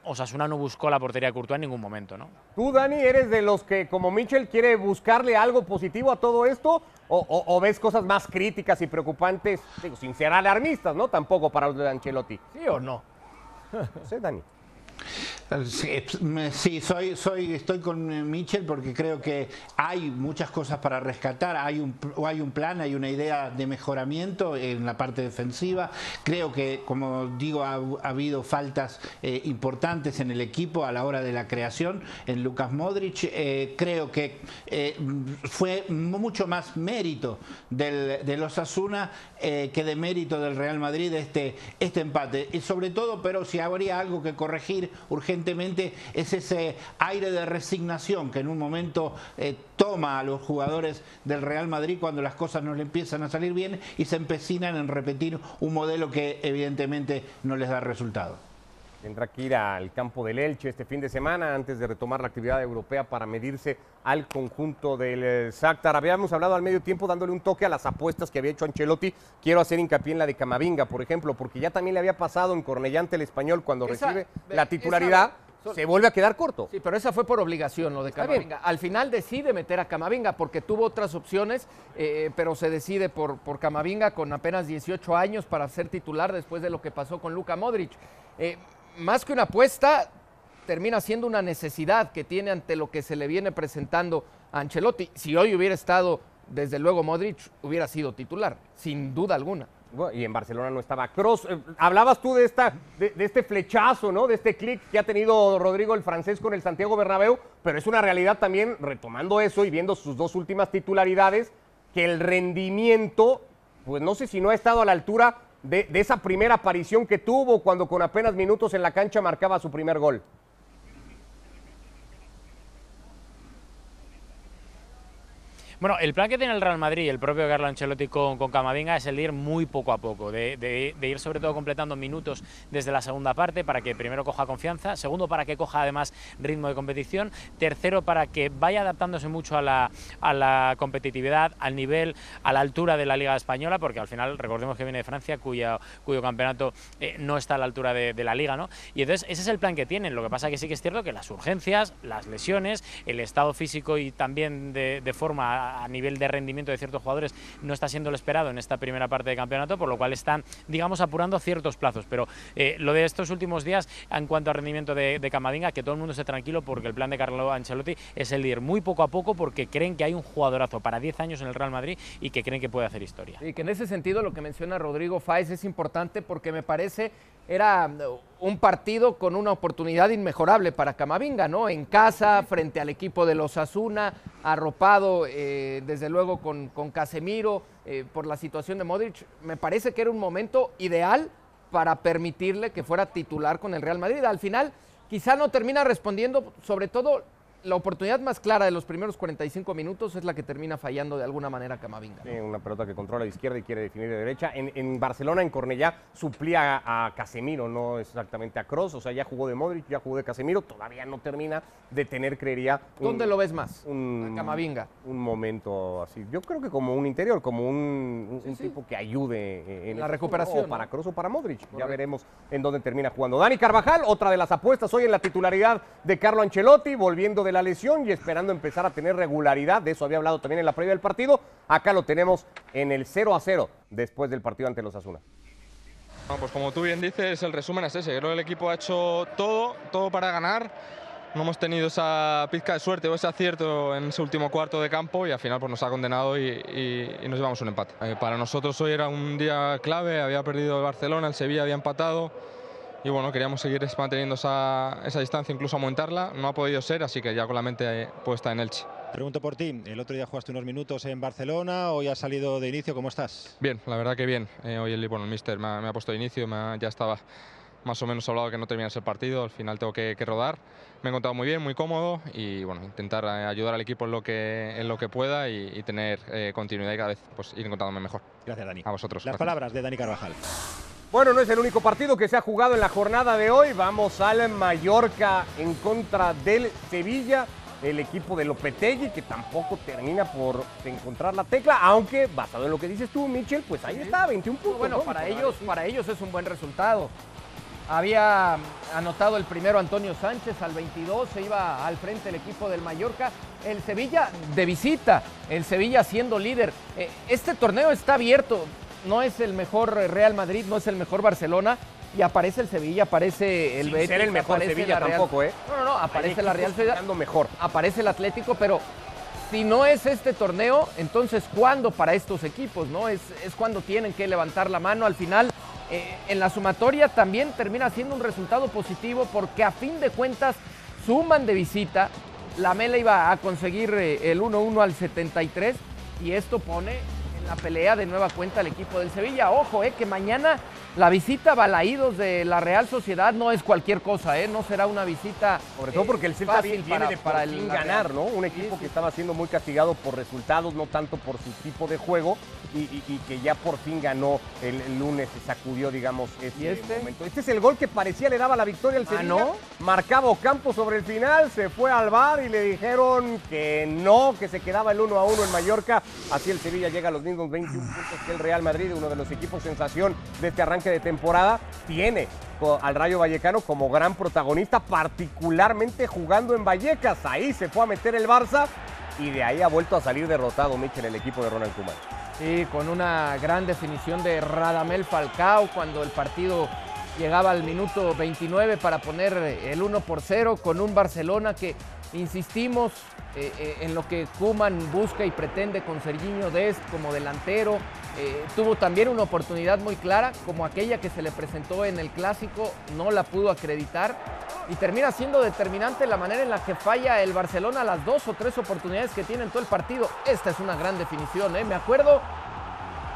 [0.04, 2.30] Osasuna no buscó la portería de Courtois en ningún momento, ¿no?
[2.56, 6.84] Tú, Dani, eres de los que, como Mitchell, quiere buscarle algo positivo a todo esto,
[7.08, 11.08] o, o, o ves cosas más críticas y preocupantes, digo, sin ser alarmistas, ¿no?
[11.08, 12.40] Tampoco para los de Ancelotti.
[12.54, 13.02] ¿Sí o no?
[13.74, 14.42] no sé, Dani.
[16.52, 21.80] Sí, soy, soy, estoy con Michel porque creo que hay muchas cosas para rescatar, hay
[21.80, 21.94] un,
[22.26, 25.92] hay un plan, hay una idea de mejoramiento en la parte defensiva.
[26.24, 31.06] Creo que, como digo, ha, ha habido faltas eh, importantes en el equipo a la
[31.06, 33.26] hora de la creación en Lucas Modric.
[33.26, 34.98] Eh, creo que eh,
[35.44, 37.38] fue mucho más mérito
[37.70, 39.12] del, de los Asuna
[39.44, 42.48] que de mérito del Real Madrid este, este empate.
[42.54, 44.90] Y sobre todo, pero si habría algo que corregir
[45.44, 51.02] urgentemente es ese aire de resignación que en un momento eh, toma a los jugadores
[51.26, 54.78] del Real Madrid cuando las cosas no le empiezan a salir bien y se empecinan
[54.78, 58.53] en repetir un modelo que evidentemente no les da resultado.
[59.04, 62.28] Tendrá que ir al campo del Elche este fin de semana antes de retomar la
[62.28, 65.98] actividad europea para medirse al conjunto del Shakhtar.
[65.98, 69.14] Habíamos hablado al medio tiempo dándole un toque a las apuestas que había hecho Ancelotti.
[69.42, 72.54] Quiero hacer hincapié en la de Camavinga, por ejemplo, porque ya también le había pasado
[72.54, 75.34] en Cornellante el español cuando esa, recibe la titularidad.
[75.66, 76.70] Esa, se vuelve a quedar corto.
[76.72, 78.60] Sí, pero esa fue por obligación lo de Camavinga.
[78.60, 81.68] Al final decide meter a Camavinga porque tuvo otras opciones,
[81.98, 86.62] eh, pero se decide por, por Camavinga con apenas 18 años para ser titular después
[86.62, 87.92] de lo que pasó con Luka Modric.
[88.38, 88.58] Eh,
[88.98, 90.10] más que una apuesta,
[90.66, 95.10] termina siendo una necesidad que tiene ante lo que se le viene presentando a Ancelotti.
[95.14, 99.68] Si hoy hubiera estado, desde luego, Modric, hubiera sido titular, sin duda alguna.
[100.14, 101.48] y en Barcelona no estaba Cross.
[101.50, 104.26] Eh, hablabas tú de, esta, de, este flechazo, ¿no?
[104.26, 107.86] De este clic que ha tenido Rodrigo el francés con el Santiago Bernabéu, pero es
[107.86, 111.52] una realidad también, retomando eso y viendo sus dos últimas titularidades,
[111.94, 113.42] que el rendimiento,
[113.86, 117.18] pues no sé si no ha estado a la altura de, esa primera aparición que
[117.18, 120.22] tuvo cuando con apenas minutos en la cancha marcaba su primer gol.
[125.84, 128.50] Bueno, el plan que tiene el Real Madrid y el propio Carlo Ancelotti con, con
[128.52, 132.42] Camavinga es el de ir muy poco a poco, de, ir sobre todo completando minutos
[132.72, 136.70] desde la segunda parte para que primero coja confianza, segundo para que coja además ritmo
[136.70, 142.16] de competición, tercero para que vaya adaptándose mucho a la, a la competitividad, al nivel,
[142.44, 145.38] a la altura de la Liga Española, porque al final recordemos que viene de Francia,
[145.38, 148.70] cuya, cuyo campeonato eh, no está a la altura de, la Liga, ¿no?
[148.96, 150.82] Y entonces ese es el plan que tienen, lo que pasa que sí que es
[150.82, 156.18] cierto que las urgencias, las lesiones, el estado físico y también de forma a nivel
[156.18, 159.36] de rendimiento de ciertos jugadores no está siendo lo esperado en esta primera parte de
[159.36, 162.06] campeonato, por lo cual están, digamos, apurando ciertos plazos.
[162.10, 165.84] Pero eh, lo de estos últimos días, en cuanto al rendimiento de, de, Camadinga, que
[165.84, 168.82] todo el mundo esté tranquilo porque el plan de Carlo Ancelotti es el ir muy
[168.82, 171.72] poco a poco porque creen que hay un jugadorazo para 10 años en el Real
[171.72, 173.40] Madrid y que creen que puede hacer historia.
[173.42, 177.12] Y que en ese sentido lo que menciona Rodrigo Fáez es importante porque me parece
[177.48, 177.90] era
[178.40, 181.70] un partido con una oportunidad inmejorable para Camavinga, ¿no?
[181.70, 188.06] En casa, frente al equipo de los Asuna, arropado eh, desde luego con, Casemiro eh,
[188.14, 189.26] por la situación de Modric.
[189.44, 191.30] Me parece que era un momento ideal
[191.72, 194.24] para permitirle que fuera titular con el Real Madrid.
[194.24, 194.74] Al final,
[195.10, 197.24] quizá no termina respondiendo, sobre todo
[197.64, 201.24] la oportunidad más clara de los primeros 45 minutos es la que termina fallando de
[201.24, 202.24] alguna manera Camavinga.
[202.42, 204.52] Una pelota que controla de izquierda y quiere definir de derecha.
[204.54, 208.96] En, Barcelona, en Cornellá, suplía a, Casemiro, no exactamente a Cross.
[208.96, 210.62] O sea, ya jugó de Modric, ya jugó de Casemiro.
[210.62, 212.82] Todavía no termina de tener, creería.
[213.00, 213.84] ¿Dónde lo ves más?
[213.86, 214.88] Un, Camavinga.
[215.06, 216.26] Un momento así.
[216.32, 220.66] Yo creo que como un interior, como un, tipo que ayude en la recuperación.
[220.66, 221.62] O para Cross o para Modric.
[221.78, 223.40] Ya veremos en dónde termina jugando.
[223.40, 227.53] Dani Carvajal, otra de las apuestas hoy en la titularidad de Carlo Ancelotti, volviendo de
[227.54, 229.82] la lesión y esperando empezar a tener regularidad.
[229.82, 231.40] De eso había hablado también en la previa del partido.
[231.68, 235.20] Acá lo tenemos en el 0 a 0 después del partido ante los Asuna.
[236.40, 238.18] pues como tú bien dices, el resumen es ese.
[238.18, 240.72] Creo que el equipo ha hecho todo, todo para ganar.
[241.36, 244.88] No hemos tenido esa pizca de suerte o ese acierto en ese último cuarto de
[244.88, 247.96] campo y al final pues, nos ha condenado y, nos llevamos un empate.
[248.02, 251.74] Eh, para nosotros hoy era un día clave, había perdido el Barcelona, el Sevilla había
[251.74, 252.32] empatado
[253.04, 256.32] y bueno, queríamos seguir manteniendo esa, esa, distancia, incluso aumentarla.
[256.36, 258.86] No ha podido ser, así que ya con la mente puesta en Elche.
[259.12, 262.70] Pregunto por ti, el otro día jugaste unos minutos en Barcelona, hoy has salido de
[262.70, 263.58] inicio, ¿cómo estás?
[263.60, 264.48] Bien, la verdad que bien.
[264.64, 266.48] Eh, hoy el, bueno, el míster me ha, puesto de inicio,
[266.80, 267.20] ya estaba
[267.84, 270.58] más o menos hablado que no terminase el partido, al final tengo que, rodar.
[271.02, 274.12] Me he encontrado muy bien, muy cómodo y bueno, intentar eh, ayudar al equipo en
[274.12, 277.66] lo que, en lo que pueda y, tener eh, continuidad y cada vez pues, ir
[277.66, 278.22] encontrándome mejor.
[278.46, 278.82] Gracias, Dani.
[278.86, 279.26] A vosotros.
[279.26, 280.34] Las palabras de Dani Carvajal.
[281.14, 283.72] Bueno, no es el único partido que se ha jugado en la jornada de hoy.
[283.74, 287.46] Vamos al Mallorca en contra del Sevilla,
[287.84, 292.80] el equipo de Lopetegui, que tampoco termina por encontrar la tecla, aunque basado en lo
[292.80, 294.80] que dices tú, Michel, pues ahí está, 21 puntos.
[294.80, 297.12] Bueno, para, ellos, para ellos es un buen resultado.
[297.88, 298.58] Había
[298.96, 303.30] anotado el primero Antonio Sánchez al 22, se iba al frente el equipo del Mallorca.
[303.64, 306.74] El Sevilla de visita, el Sevilla siendo líder.
[306.98, 308.66] Eh, este torneo está abierto,
[309.06, 311.78] no es el mejor Real Madrid, no es el mejor Barcelona,
[312.18, 314.12] y aparece el Sevilla, aparece el Betis.
[314.12, 315.52] el mejor Sevilla tampoco, ¿eh?
[315.68, 317.02] No, no, no, aparece la Real Sociedad.
[317.02, 317.48] mejor.
[317.60, 318.80] Aparece el Atlético, pero
[319.50, 322.88] si no es este torneo, entonces ¿cuándo para estos equipos?
[322.88, 323.10] ¿no?
[323.10, 325.06] Es, es cuando tienen que levantar la mano.
[325.06, 325.52] Al final,
[325.92, 330.56] eh, en la sumatoria también termina siendo un resultado positivo porque a fin de cuentas
[331.06, 332.10] suman de visita.
[332.58, 335.76] La Mela iba a conseguir eh, el 1-1 al 73
[336.24, 336.98] y esto pone
[337.48, 339.52] la pelea de nueva cuenta el equipo del Sevilla.
[339.52, 340.58] Ojo, eh, que mañana
[340.96, 344.48] la visita a Balaídos de la Real Sociedad no es cualquier cosa, ¿eh?
[344.48, 345.60] No será una visita.
[345.78, 348.24] Sobre todo porque el Celta viene para, de para el ganar, ¿no?
[348.24, 351.98] Un equipo que estaba siendo muy castigado por resultados, no tanto por su tipo de
[351.98, 352.38] juego,
[352.76, 357.26] y, que ya por fin ganó el, lunes, se sacudió, digamos, este, este, momento.
[357.26, 359.30] Este es el gol que parecía le daba la victoria al ah, Sevilla.
[359.30, 359.56] no?
[359.80, 364.48] Marcaba Ocampo sobre el final, se fue al bar y le dijeron que no, que
[364.48, 366.04] se quedaba el 1 a 1 en Mallorca.
[366.32, 369.16] Así el Sevilla llega a los mismos 21 puntos que el Real Madrid, uno de
[369.16, 372.28] los equipos sensación de este arranque de temporada, tiene
[372.82, 377.26] al Rayo Vallecano como gran protagonista, particularmente jugando en Vallecas.
[377.26, 378.68] Ahí se fue a meter el Barça
[379.20, 381.96] y de ahí ha vuelto a salir derrotado Michel, el equipo de Ronald Koeman.
[382.38, 386.68] Sí, con una gran definición de Radamel Falcao cuando el partido
[387.20, 391.76] llegaba al minuto 29 para poner el 1 por 0 con un Barcelona que
[392.14, 392.92] insistimos
[393.36, 397.78] eh, eh, en lo que Kuman busca y pretende con Serginho Dest como delantero.
[398.18, 402.10] Eh, tuvo también una oportunidad muy clara, como aquella que se le presentó en el
[402.12, 404.16] clásico, no la pudo acreditar
[404.70, 408.34] y termina siendo determinante la manera en la que falla el Barcelona las dos o
[408.34, 410.10] tres oportunidades que tiene en todo el partido.
[410.28, 412.22] Esta es una gran definición, me acuerdo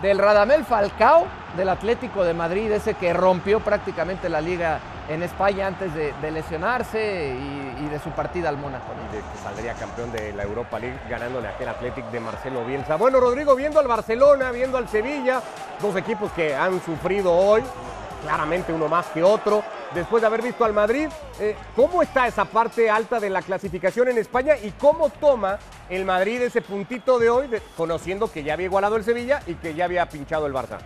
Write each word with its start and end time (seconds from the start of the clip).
del 0.02 0.18
Radamel 0.18 0.66
Falcao 0.66 1.26
del 1.56 1.70
Atlético 1.70 2.24
de 2.24 2.34
Madrid, 2.34 2.72
ese 2.72 2.96
que 2.96 3.14
rompió 3.14 3.60
prácticamente 3.60 4.30
la 4.30 4.42
liga 4.42 4.80
en 5.10 5.24
España 5.24 5.68
antes 5.68 5.94
de, 5.94 6.32
lesionarse 6.32 7.36
y, 7.80 7.88
de 7.88 8.00
su 8.00 8.10
partida 8.12 8.50
al 8.50 8.58
Mónaco. 8.58 8.86
Y 9.10 9.16
de 9.16 9.22
que 9.22 9.38
saldría 9.44 9.74
campeón 9.74 10.12
de 10.12 10.34
la 10.34 10.44
Europa 10.44 10.80
League 10.80 11.00
ganándole 11.10 11.48
a 11.48 11.52
aquel 11.52 11.70
Atlético 11.70 12.10
de 12.12 12.20
Marcelo 12.20 12.66
Bielsa. 12.66 12.96
Bueno, 12.96 13.20
Rodrigo, 13.20 13.56
viendo 13.56 13.80
al 13.80 13.88
Barcelona, 13.88 14.52
viendo 14.52 14.78
al 14.78 14.88
Sevilla, 14.90 15.42
dos 15.82 15.96
equipos 15.96 16.32
que 16.34 16.56
han 16.56 16.82
sufrido 16.82 17.34
hoy, 17.34 17.64
claramente 18.24 18.74
uno 18.74 18.88
más 18.88 19.06
que 19.08 19.24
otro 19.24 19.64
después 19.94 20.22
de 20.22 20.28
haber 20.28 20.42
visto 20.42 20.66
al 20.66 20.74
Madrid. 20.74 21.08
Eh, 21.40 21.56
¿Cómo 21.76 22.02
está 22.02 22.28
esa 22.28 22.46
parte 22.46 22.90
alta 22.90 23.20
de 23.20 23.30
la 23.30 23.42
clasificación 23.42 24.10
en 24.10 24.18
España 24.18 24.56
y 24.58 24.72
cómo 24.72 25.10
toma 25.10 25.60
el 25.90 26.04
Madrid 26.06 26.42
ese 26.42 26.62
puntito 26.62 27.20
de 27.20 27.30
hoy, 27.30 27.50
conociendo 27.76 28.32
que 28.32 28.44
ya 28.44 28.54
había 28.54 28.66
igualado 28.66 28.96
el 28.98 29.04
Sevilla 29.04 29.42
y 29.48 29.56
que 29.56 29.74
ya 29.74 29.86
había 29.86 30.08
pinchado 30.08 30.46
el 30.48 30.54
Barça? 30.54 30.80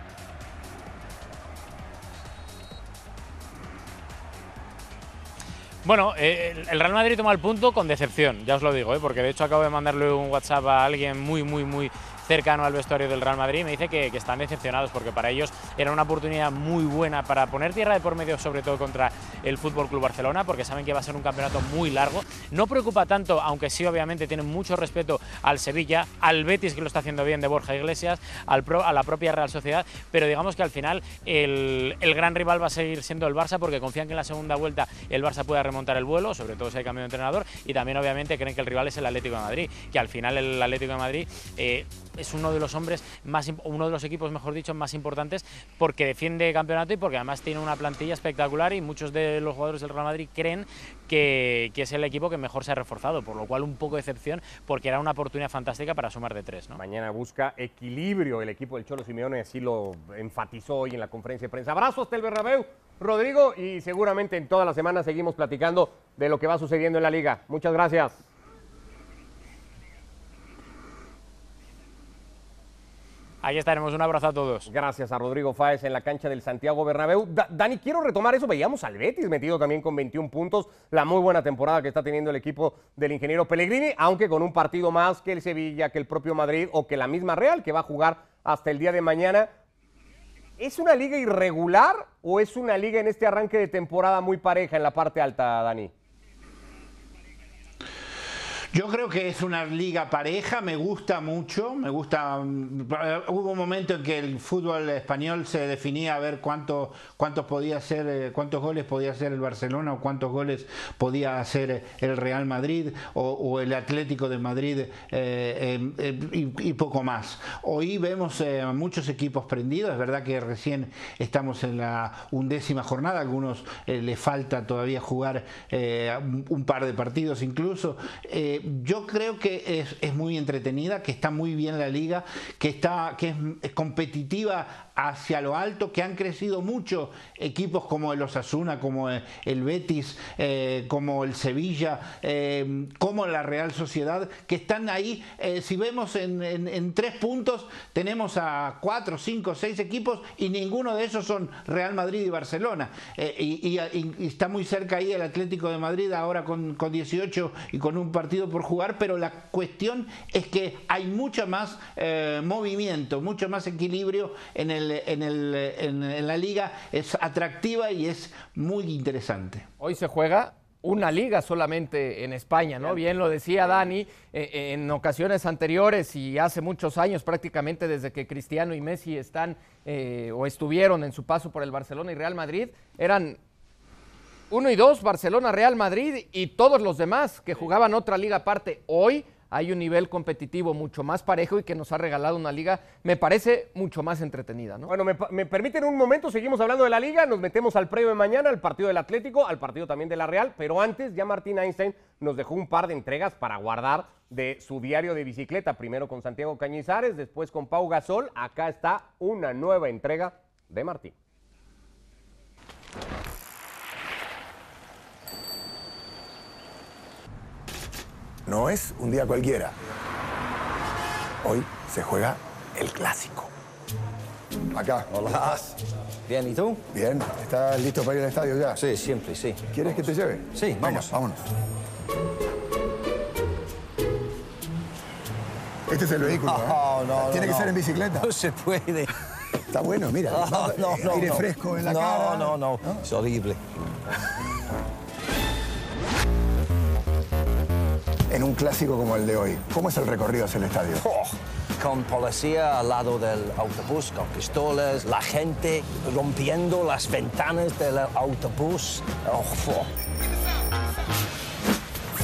Bueno, 5.84 6.14
eh, 6.16 6.54
el 6.70 6.78
Real 6.78 6.92
Madrid 6.92 7.16
toma 7.16 7.32
el 7.32 7.40
punto 7.40 7.72
con 7.72 7.88
decepción, 7.88 8.46
ya 8.46 8.54
os 8.54 8.62
lo 8.62 8.72
digo, 8.72 8.94
¿eh? 8.94 8.98
porque 9.00 9.20
de 9.20 9.30
hecho 9.30 9.42
acabo 9.42 9.64
de 9.64 9.68
mandarle 9.68 10.12
un 10.12 10.30
WhatsApp 10.30 10.64
a 10.66 10.84
alguien 10.84 11.18
muy, 11.18 11.42
muy, 11.42 11.64
muy 11.64 11.90
cercano 12.32 12.64
al 12.64 12.72
vestuario 12.72 13.10
del 13.10 13.20
Real 13.20 13.36
Madrid, 13.36 13.62
me 13.62 13.72
dice 13.72 13.88
que, 13.88 14.06
están 14.06 14.38
decepcionados 14.38 14.90
porque 14.90 15.12
para 15.12 15.28
ellos 15.28 15.52
era 15.76 15.92
una 15.92 16.02
oportunidad 16.02 16.50
muy 16.50 16.84
buena 16.84 17.22
para 17.22 17.46
poner 17.48 17.74
tierra 17.74 17.92
de 17.92 18.00
por 18.00 18.14
medio, 18.14 18.38
sobre 18.38 18.62
todo 18.62 18.78
contra 18.78 19.12
el 19.42 19.58
Fútbol 19.58 19.86
Club 19.86 20.00
Barcelona, 20.00 20.44
porque 20.44 20.64
saben 20.64 20.86
que 20.86 20.94
va 20.94 21.00
a 21.00 21.02
ser 21.02 21.14
un 21.14 21.20
campeonato 21.20 21.60
muy 21.74 21.90
largo. 21.90 22.22
No 22.50 22.66
preocupa 22.66 23.04
tanto, 23.04 23.38
aunque 23.42 23.68
sí, 23.68 23.84
obviamente, 23.84 24.26
tienen 24.26 24.46
mucho 24.46 24.76
respeto 24.76 25.20
al 25.42 25.58
Sevilla, 25.58 26.06
al 26.22 26.44
Betis, 26.44 26.72
que 26.72 26.80
lo 26.80 26.86
está 26.86 27.00
haciendo 27.00 27.22
bien 27.22 27.42
de 27.42 27.48
Borja 27.48 27.76
Iglesias, 27.76 28.18
al 28.46 28.64
a 28.82 28.92
la 28.94 29.02
propia 29.02 29.32
Real 29.32 29.50
Sociedad, 29.50 29.84
pero 30.10 30.26
digamos 30.26 30.56
que 30.56 30.62
al 30.62 30.70
final 30.70 31.02
el, 31.26 31.96
gran 32.00 32.34
rival 32.34 32.62
va 32.62 32.68
a 32.68 32.70
seguir 32.70 33.02
siendo 33.02 33.26
el 33.26 33.34
Barça 33.34 33.58
porque 33.58 33.78
confían 33.78 34.06
que 34.06 34.12
en 34.12 34.16
la 34.16 34.24
segunda 34.24 34.56
vuelta 34.56 34.88
el 35.10 35.22
Barça 35.22 35.44
pueda 35.44 35.62
remontar 35.62 35.98
el 35.98 36.04
vuelo, 36.04 36.32
sobre 36.32 36.56
todo 36.56 36.70
si 36.70 36.78
hay 36.78 36.84
cambio 36.84 37.02
de 37.02 37.06
entrenador, 37.06 37.44
y 37.66 37.74
también, 37.74 37.98
obviamente, 37.98 38.38
creen 38.38 38.54
que 38.54 38.62
el 38.62 38.66
rival 38.66 38.88
es 38.88 38.96
el 38.96 39.04
Atlético 39.04 39.36
de 39.36 39.42
Madrid, 39.42 39.70
que 39.92 39.98
al 39.98 40.08
final 40.08 40.38
el 40.38 40.62
Atlético 40.62 40.92
de 40.92 40.98
Madrid 40.98 41.28
eh, 41.58 41.84
es 42.16 42.34
uno 42.34 42.52
de 42.52 42.60
los 42.60 42.74
hombres 42.74 43.02
más, 43.24 43.52
uno 43.64 43.86
de 43.86 43.90
los 43.90 44.04
equipos, 44.04 44.30
mejor 44.30 44.54
dicho, 44.54 44.74
más 44.74 44.94
importantes 44.94 45.44
porque 45.78 46.06
defiende 46.06 46.52
campeonato 46.52 46.92
y 46.92 46.96
porque 46.96 47.16
además 47.16 47.42
tiene 47.42 47.60
una 47.60 47.76
plantilla 47.76 48.14
espectacular 48.14 48.72
y 48.72 48.80
muchos 48.80 49.12
de 49.12 49.40
los 49.40 49.54
jugadores 49.54 49.80
del 49.80 49.90
Real 49.90 50.04
Madrid 50.04 50.28
creen 50.34 50.66
que, 51.08 51.72
es 51.74 51.92
el 51.92 52.04
equipo 52.04 52.30
que 52.30 52.38
mejor 52.38 52.64
se 52.64 52.72
ha 52.72 52.74
reforzado, 52.74 53.22
por 53.22 53.36
lo 53.36 53.46
cual 53.46 53.62
un 53.62 53.76
poco 53.76 53.96
de 53.96 54.00
excepción 54.00 54.40
porque 54.66 54.88
era 54.88 55.00
una 55.00 55.10
oportunidad 55.10 55.50
fantástica 55.50 55.94
para 55.94 56.10
sumar 56.10 56.32
de 56.32 56.42
tres. 56.42 56.68
Mañana 56.70 57.10
busca 57.10 57.54
equilibrio 57.56 58.40
el 58.40 58.48
equipo 58.48 58.76
del 58.76 58.84
Cholo 58.84 59.04
Simeone, 59.04 59.40
así 59.40 59.60
lo 59.60 59.92
enfatizó 60.16 60.76
hoy 60.76 60.90
en 60.90 61.00
la 61.00 61.08
conferencia 61.08 61.46
de 61.46 61.50
prensa. 61.50 61.72
Abrazo 61.72 62.02
hasta 62.02 62.16
el 62.16 62.22
Bernabéu, 62.22 62.64
Rodrigo, 63.00 63.54
y 63.56 63.80
seguramente 63.80 64.36
en 64.36 64.48
toda 64.48 64.64
la 64.64 64.74
semana 64.74 65.02
seguimos 65.02 65.34
platicando 65.34 65.90
de 66.16 66.28
lo 66.28 66.38
que 66.38 66.46
va 66.46 66.58
sucediendo 66.58 66.98
en 66.98 67.02
la 67.02 67.10
liga. 67.10 67.42
Muchas 67.48 67.72
gracias. 67.72 68.31
Ahí 73.44 73.58
estaremos, 73.58 73.92
un 73.92 74.00
abrazo 74.00 74.28
a 74.28 74.32
todos. 74.32 74.70
Gracias 74.70 75.10
a 75.10 75.18
Rodrigo 75.18 75.52
Fáez 75.52 75.82
en 75.82 75.92
la 75.92 76.02
cancha 76.02 76.28
del 76.28 76.42
Santiago 76.42 76.84
Bernabéu. 76.84 77.26
Dani, 77.50 77.78
quiero 77.78 78.00
retomar 78.00 78.36
eso, 78.36 78.46
veíamos 78.46 78.84
al 78.84 78.96
Betis 78.96 79.28
metido 79.28 79.58
también 79.58 79.82
con 79.82 79.96
21 79.96 80.30
puntos, 80.30 80.68
la 80.92 81.04
muy 81.04 81.20
buena 81.20 81.42
temporada 81.42 81.82
que 81.82 81.88
está 81.88 82.04
teniendo 82.04 82.30
el 82.30 82.36
equipo 82.36 82.74
del 82.94 83.10
ingeniero 83.10 83.48
Pellegrini, 83.48 83.94
aunque 83.98 84.28
con 84.28 84.42
un 84.42 84.52
partido 84.52 84.92
más 84.92 85.22
que 85.22 85.32
el 85.32 85.42
Sevilla, 85.42 85.90
que 85.90 85.98
el 85.98 86.06
propio 86.06 86.36
Madrid 86.36 86.68
o 86.70 86.86
que 86.86 86.96
la 86.96 87.08
misma 87.08 87.34
Real, 87.34 87.64
que 87.64 87.72
va 87.72 87.80
a 87.80 87.82
jugar 87.82 88.18
hasta 88.44 88.70
el 88.70 88.78
día 88.78 88.92
de 88.92 89.00
mañana. 89.00 89.48
¿Es 90.56 90.78
una 90.78 90.94
liga 90.94 91.18
irregular 91.18 91.96
o 92.22 92.38
es 92.38 92.56
una 92.56 92.78
liga 92.78 93.00
en 93.00 93.08
este 93.08 93.26
arranque 93.26 93.58
de 93.58 93.66
temporada 93.66 94.20
muy 94.20 94.36
pareja 94.36 94.76
en 94.76 94.84
la 94.84 94.92
parte 94.92 95.20
alta, 95.20 95.62
Dani? 95.62 95.90
Yo 98.74 98.88
creo 98.88 99.10
que 99.10 99.28
es 99.28 99.42
una 99.42 99.66
liga 99.66 100.08
pareja, 100.08 100.62
me 100.62 100.76
gusta 100.76 101.20
mucho, 101.20 101.74
me 101.74 101.90
gusta. 101.90 102.38
Mm, 102.38 102.88
hubo 103.28 103.50
un 103.50 103.58
momento 103.58 103.96
en 103.96 104.02
que 104.02 104.18
el 104.18 104.40
fútbol 104.40 104.88
español 104.88 105.46
se 105.46 105.66
definía 105.66 106.14
a 106.14 106.18
ver 106.18 106.40
cuánto, 106.40 106.90
cuántos 107.18 107.44
podía 107.44 107.76
hacer, 107.76 108.06
eh, 108.08 108.32
cuántos 108.32 108.62
goles 108.62 108.86
podía 108.86 109.10
hacer 109.10 109.30
el 109.34 109.40
Barcelona 109.40 109.92
o 109.92 110.00
cuántos 110.00 110.32
goles 110.32 110.66
podía 110.96 111.38
hacer 111.38 111.84
el 111.98 112.16
Real 112.16 112.46
Madrid 112.46 112.94
o, 113.12 113.60
el 113.60 113.74
Atlético 113.74 114.30
de 114.30 114.38
Madrid 114.38 114.86
eh, 115.10 115.92
y, 116.32 116.72
poco 116.72 117.02
más. 117.02 117.40
Hoy 117.64 117.98
vemos 117.98 118.40
eh, 118.40 118.64
muchos 118.74 119.06
equipos 119.10 119.44
prendidos, 119.44 119.92
es 119.92 119.98
verdad 119.98 120.22
que 120.22 120.40
recién 120.40 120.90
estamos 121.18 121.62
en 121.62 121.76
la 121.76 122.26
undécima 122.30 122.82
jornada, 122.82 123.18
a 123.18 123.20
algunos 123.20 123.66
les 123.86 124.18
falta 124.18 124.66
todavía 124.66 125.00
jugar 125.00 125.44
un 125.70 126.64
par 126.64 126.86
de 126.86 126.94
partidos 126.94 127.42
incluso 127.42 127.98
yo 128.82 129.06
creo 129.06 129.38
que 129.38 129.86
es, 130.00 130.14
muy 130.14 130.36
entretenida, 130.36 131.02
que 131.02 131.12
está 131.12 131.30
muy 131.30 131.54
bien 131.54 131.78
la 131.78 131.88
liga, 131.88 132.24
que, 132.58 132.68
está, 132.68 133.16
que 133.18 133.34
es 133.62 133.72
competitiva 133.72 134.91
hacia 134.94 135.40
lo 135.40 135.56
alto, 135.56 135.92
que 135.92 136.02
han 136.02 136.16
crecido 136.16 136.60
mucho 136.60 137.10
equipos 137.36 137.86
como 137.86 138.12
el 138.12 138.20
Osasuna, 138.22 138.78
como 138.78 139.08
el 139.08 139.62
Betis, 139.62 140.18
eh, 140.38 140.84
como 140.88 141.24
el 141.24 141.34
Sevilla, 141.34 142.18
eh, 142.22 142.88
como 142.98 143.26
la 143.26 143.42
Real 143.42 143.72
Sociedad, 143.72 144.28
que 144.46 144.56
están 144.56 144.88
ahí, 144.90 145.24
eh, 145.38 145.62
si 145.62 145.76
vemos 145.76 146.16
en, 146.16 146.92
tres 146.94 147.14
puntos, 147.16 147.66
tenemos 147.92 148.36
a 148.36 148.78
cuatro, 148.80 149.16
cinco, 149.16 149.54
seis 149.54 149.78
equipos 149.78 150.20
y 150.36 150.48
ninguno 150.50 150.94
de 150.94 151.04
esos 151.04 151.24
son 151.24 151.50
Real 151.66 151.94
Madrid 151.94 152.20
y 152.20 152.30
Barcelona. 152.30 152.90
Y, 153.16 153.78
está 154.20 154.48
muy 154.48 154.64
cerca 154.64 154.96
ahí 154.96 155.12
el 155.12 155.22
Atlético 155.22 155.68
de 155.68 155.78
Madrid 155.78 156.12
ahora 156.12 156.44
con, 156.44 156.74
con 156.74 156.92
18 156.92 157.52
y 157.72 157.78
con 157.78 157.96
un 157.96 158.12
partido 158.12 158.48
por 158.48 158.62
jugar, 158.62 158.98
pero 158.98 159.16
la 159.16 159.30
cuestión 159.30 160.06
es 160.32 160.46
que 160.46 160.76
hay 160.88 161.06
mucho 161.06 161.46
más 161.46 161.78
movimiento, 162.42 163.20
mucho 163.20 163.48
más 163.48 163.66
equilibrio 163.66 164.34
en 164.54 164.70
el 164.70 164.81
en, 164.90 166.26
la 166.26 166.36
liga 166.36 166.72
es 166.90 167.16
atractiva 167.20 167.90
y 167.90 168.06
es 168.06 168.32
muy 168.54 168.84
interesante. 168.92 169.66
Hoy 169.78 169.94
se 169.94 170.06
juega 170.06 170.54
una 170.82 171.12
liga 171.12 171.42
solamente 171.42 172.24
en 172.24 172.32
España, 172.32 172.78
¿no? 172.78 172.94
Bien 172.94 173.16
lo 173.16 173.28
decía 173.28 173.68
Dani, 173.68 174.00
eh, 174.00 174.06
eh, 174.32 174.72
en 174.72 174.90
ocasiones 174.90 175.46
anteriores 175.46 176.16
y 176.16 176.38
hace 176.38 176.60
muchos 176.60 176.98
años, 176.98 177.22
prácticamente 177.22 177.86
desde 177.86 178.12
que 178.12 178.26
Cristiano 178.26 178.74
y 178.74 178.80
Messi 178.80 179.16
están 179.16 179.56
eh, 179.84 180.32
o 180.34 180.44
estuvieron 180.44 181.04
en 181.04 181.12
su 181.12 181.24
paso 181.24 181.50
por 181.50 181.62
el 181.62 181.70
Barcelona 181.70 182.10
y 182.10 182.16
Real 182.16 182.34
Madrid, 182.34 182.70
eran 182.98 183.38
uno 184.50 184.70
y 184.70 184.76
dos, 184.76 185.02
Barcelona, 185.02 185.52
Real 185.52 185.76
Madrid 185.76 186.26
y 186.32 186.48
todos 186.48 186.82
los 186.82 186.98
demás 186.98 187.40
que 187.40 187.54
jugaban 187.54 187.94
otra 187.94 188.18
liga 188.18 188.36
aparte. 188.36 188.82
Hoy 188.86 189.24
hay 189.52 189.70
un 189.70 189.78
nivel 189.78 190.08
competitivo 190.08 190.72
mucho 190.72 191.02
más 191.02 191.22
parejo 191.22 191.58
y 191.58 191.62
que 191.62 191.74
nos 191.74 191.92
ha 191.92 191.98
regalado 191.98 192.36
una 192.36 192.50
liga, 192.50 192.80
me 193.02 193.18
parece, 193.18 193.70
mucho 193.74 194.02
más 194.02 194.22
entretenida. 194.22 194.78
¿no? 194.78 194.86
Bueno, 194.86 195.04
me, 195.04 195.46
permiten 195.46 195.84
un 195.84 195.96
momento, 195.96 196.30
seguimos 196.30 196.58
hablando 196.62 196.84
de 196.84 196.90
la 196.90 196.98
liga, 196.98 197.26
nos 197.26 197.38
metemos 197.38 197.76
al 197.76 197.90
previo 197.90 198.08
de 198.08 198.14
mañana, 198.14 198.48
al 198.48 198.60
partido 198.60 198.88
del 198.88 198.96
Atlético, 198.96 199.46
al 199.46 199.58
partido 199.58 199.86
también 199.86 200.08
de 200.08 200.16
la 200.16 200.26
Real, 200.26 200.54
pero 200.56 200.80
antes 200.80 201.14
ya 201.14 201.26
Martín 201.26 201.58
Einstein 201.58 201.94
nos 202.18 202.34
dejó 202.34 202.54
un 202.54 202.66
par 202.66 202.86
de 202.86 202.94
entregas 202.94 203.34
para 203.34 203.56
guardar 203.56 204.06
de 204.30 204.56
su 204.60 204.80
diario 204.80 205.12
de 205.12 205.22
bicicleta, 205.22 205.74
primero 205.74 206.08
con 206.08 206.22
Santiago 206.22 206.56
Cañizares, 206.56 207.18
después 207.18 207.50
con 207.50 207.66
Pau 207.66 207.86
Gasol, 207.88 208.30
acá 208.34 208.70
está 208.70 209.10
una 209.18 209.52
nueva 209.52 209.90
entrega 209.90 210.40
de 210.70 210.82
Martín. 210.82 211.12
No 218.52 218.68
es 218.68 218.92
un 218.98 219.10
día 219.10 219.24
cualquiera. 219.24 219.70
Hoy 221.42 221.64
se 221.90 222.02
juega 222.02 222.36
el 222.78 222.92
clásico. 222.92 223.48
Acá. 224.76 225.06
Hola. 225.14 225.56
Bien, 226.28 226.46
¿y 226.46 226.54
tú? 226.54 226.76
Bien. 226.92 227.18
¿Estás 227.40 227.80
listo 227.80 228.02
para 228.02 228.18
ir 228.18 228.24
al 228.24 228.28
estadio 228.28 228.60
ya? 228.60 228.76
Sí, 228.76 228.94
siempre, 228.94 229.34
sí. 229.34 229.54
¿Quieres 229.72 229.94
que 229.94 230.02
te 230.02 230.14
lleve? 230.14 230.38
Sí, 230.52 230.76
vamos. 230.78 231.10
vámonos. 231.10 231.38
Este 235.90 236.04
es 236.04 236.12
el 236.12 236.22
vehículo, 236.22 236.52
¿eh? 236.52 236.66
No, 236.68 237.04
no, 237.04 237.30
Tiene 237.30 237.46
que 237.46 237.54
ser 237.54 237.68
en 237.68 237.74
bicicleta. 237.74 238.20
No 238.22 238.30
se 238.30 238.52
puede. 238.52 239.06
Está 239.66 239.80
bueno, 239.80 240.12
mira. 240.12 240.30
No, 240.76 240.94
no, 240.98 241.12
aire 241.14 241.32
fresco 241.32 241.78
en 241.78 241.86
la 241.86 241.94
cara. 241.94 242.36
No, 242.36 242.58
no, 242.58 242.78
no. 242.78 243.00
Es 243.02 243.10
horrible. 243.14 243.56
En 248.32 248.42
un 248.42 248.54
clásico 248.54 248.96
como 248.96 249.16
el 249.16 249.26
de 249.26 249.36
hoy. 249.36 249.58
¿Cómo 249.72 249.90
es 249.90 249.96
el 249.98 250.06
recorrido 250.06 250.46
hacia 250.46 250.58
el 250.58 250.64
estadio? 250.64 250.96
Oh, 251.04 251.22
con 251.82 252.02
policía 252.04 252.78
al 252.78 252.88
lado 252.88 253.18
del 253.18 253.52
autobús, 253.56 254.12
con 254.16 254.26
pistolas, 254.28 255.04
la 255.04 255.20
gente 255.20 255.82
rompiendo 256.14 256.84
las 256.84 257.10
ventanas 257.10 257.78
del 257.78 257.98
autobús. 257.98 259.02
Oh, 259.30 259.44
oh. 259.70 259.84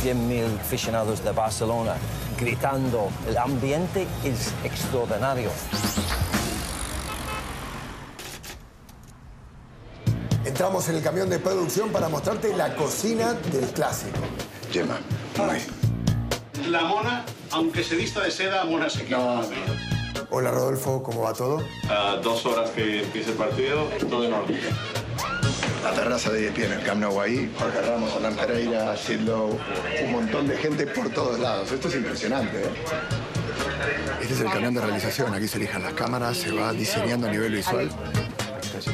100.000 0.03 0.61
aficionados 0.61 1.23
de 1.23 1.33
Barcelona 1.33 1.95
gritando. 2.39 3.09
El 3.29 3.37
ambiente 3.37 4.07
es 4.25 4.53
extraordinario. 4.65 5.51
Entramos 10.45 10.89
en 10.89 10.97
el 10.97 11.03
camión 11.03 11.29
de 11.29 11.39
producción 11.39 11.91
para 11.91 12.09
mostrarte 12.09 12.57
la 12.57 12.75
cocina 12.75 13.35
del 13.35 13.67
clásico. 13.67 14.21
Gemma, 14.73 14.99
muy. 15.37 15.78
La 16.69 16.83
mona, 16.83 17.25
aunque 17.51 17.83
se 17.83 17.97
vista 17.97 18.21
de 18.23 18.31
seda, 18.31 18.65
mona 18.65 18.91
se 18.91 19.05
queda. 19.07 19.41
Hola 20.29 20.51
Rodolfo, 20.51 21.03
¿cómo 21.03 21.23
va 21.23 21.33
todo? 21.33 21.63
A 21.89 22.17
dos 22.17 22.45
horas 22.45 22.69
que 22.71 23.03
empiece 23.03 23.31
el 23.31 23.37
partido, 23.37 23.85
todo 24.11 24.25
en 24.25 24.35
orden. 24.35 24.61
La 25.83 25.93
terraza 25.93 26.31
de 26.31 26.41
10 26.41 26.53
pies 26.53 26.67
en 26.67 26.79
el 26.79 26.85
Camp 26.85 27.01
Nou 27.01 27.19
ahí, 27.21 27.51
Jorge 27.59 27.81
Ramos, 27.81 28.13
Hernán 28.15 28.37
Pereira, 28.37 28.95
Lowe, 29.25 29.59
un 30.05 30.13
montón 30.13 30.47
de 30.47 30.59
gente 30.59 30.87
por 30.87 31.09
todos 31.09 31.39
lados. 31.39 31.73
Esto 31.73 31.89
es 31.89 31.95
impresionante, 31.95 32.59
¿eh? 32.59 32.71
Este 34.21 34.35
es 34.35 34.41
el 34.41 34.51
camión 34.51 34.75
de 34.75 34.83
realización, 34.83 35.33
aquí 35.33 35.49
se 35.49 35.57
elijan 35.57 35.83
las 35.83 35.95
cámaras, 35.95 36.37
se 36.37 36.53
va 36.53 36.73
diseñando 36.73 37.29
a 37.29 37.31
nivel 37.31 37.53
visual. 37.53 37.89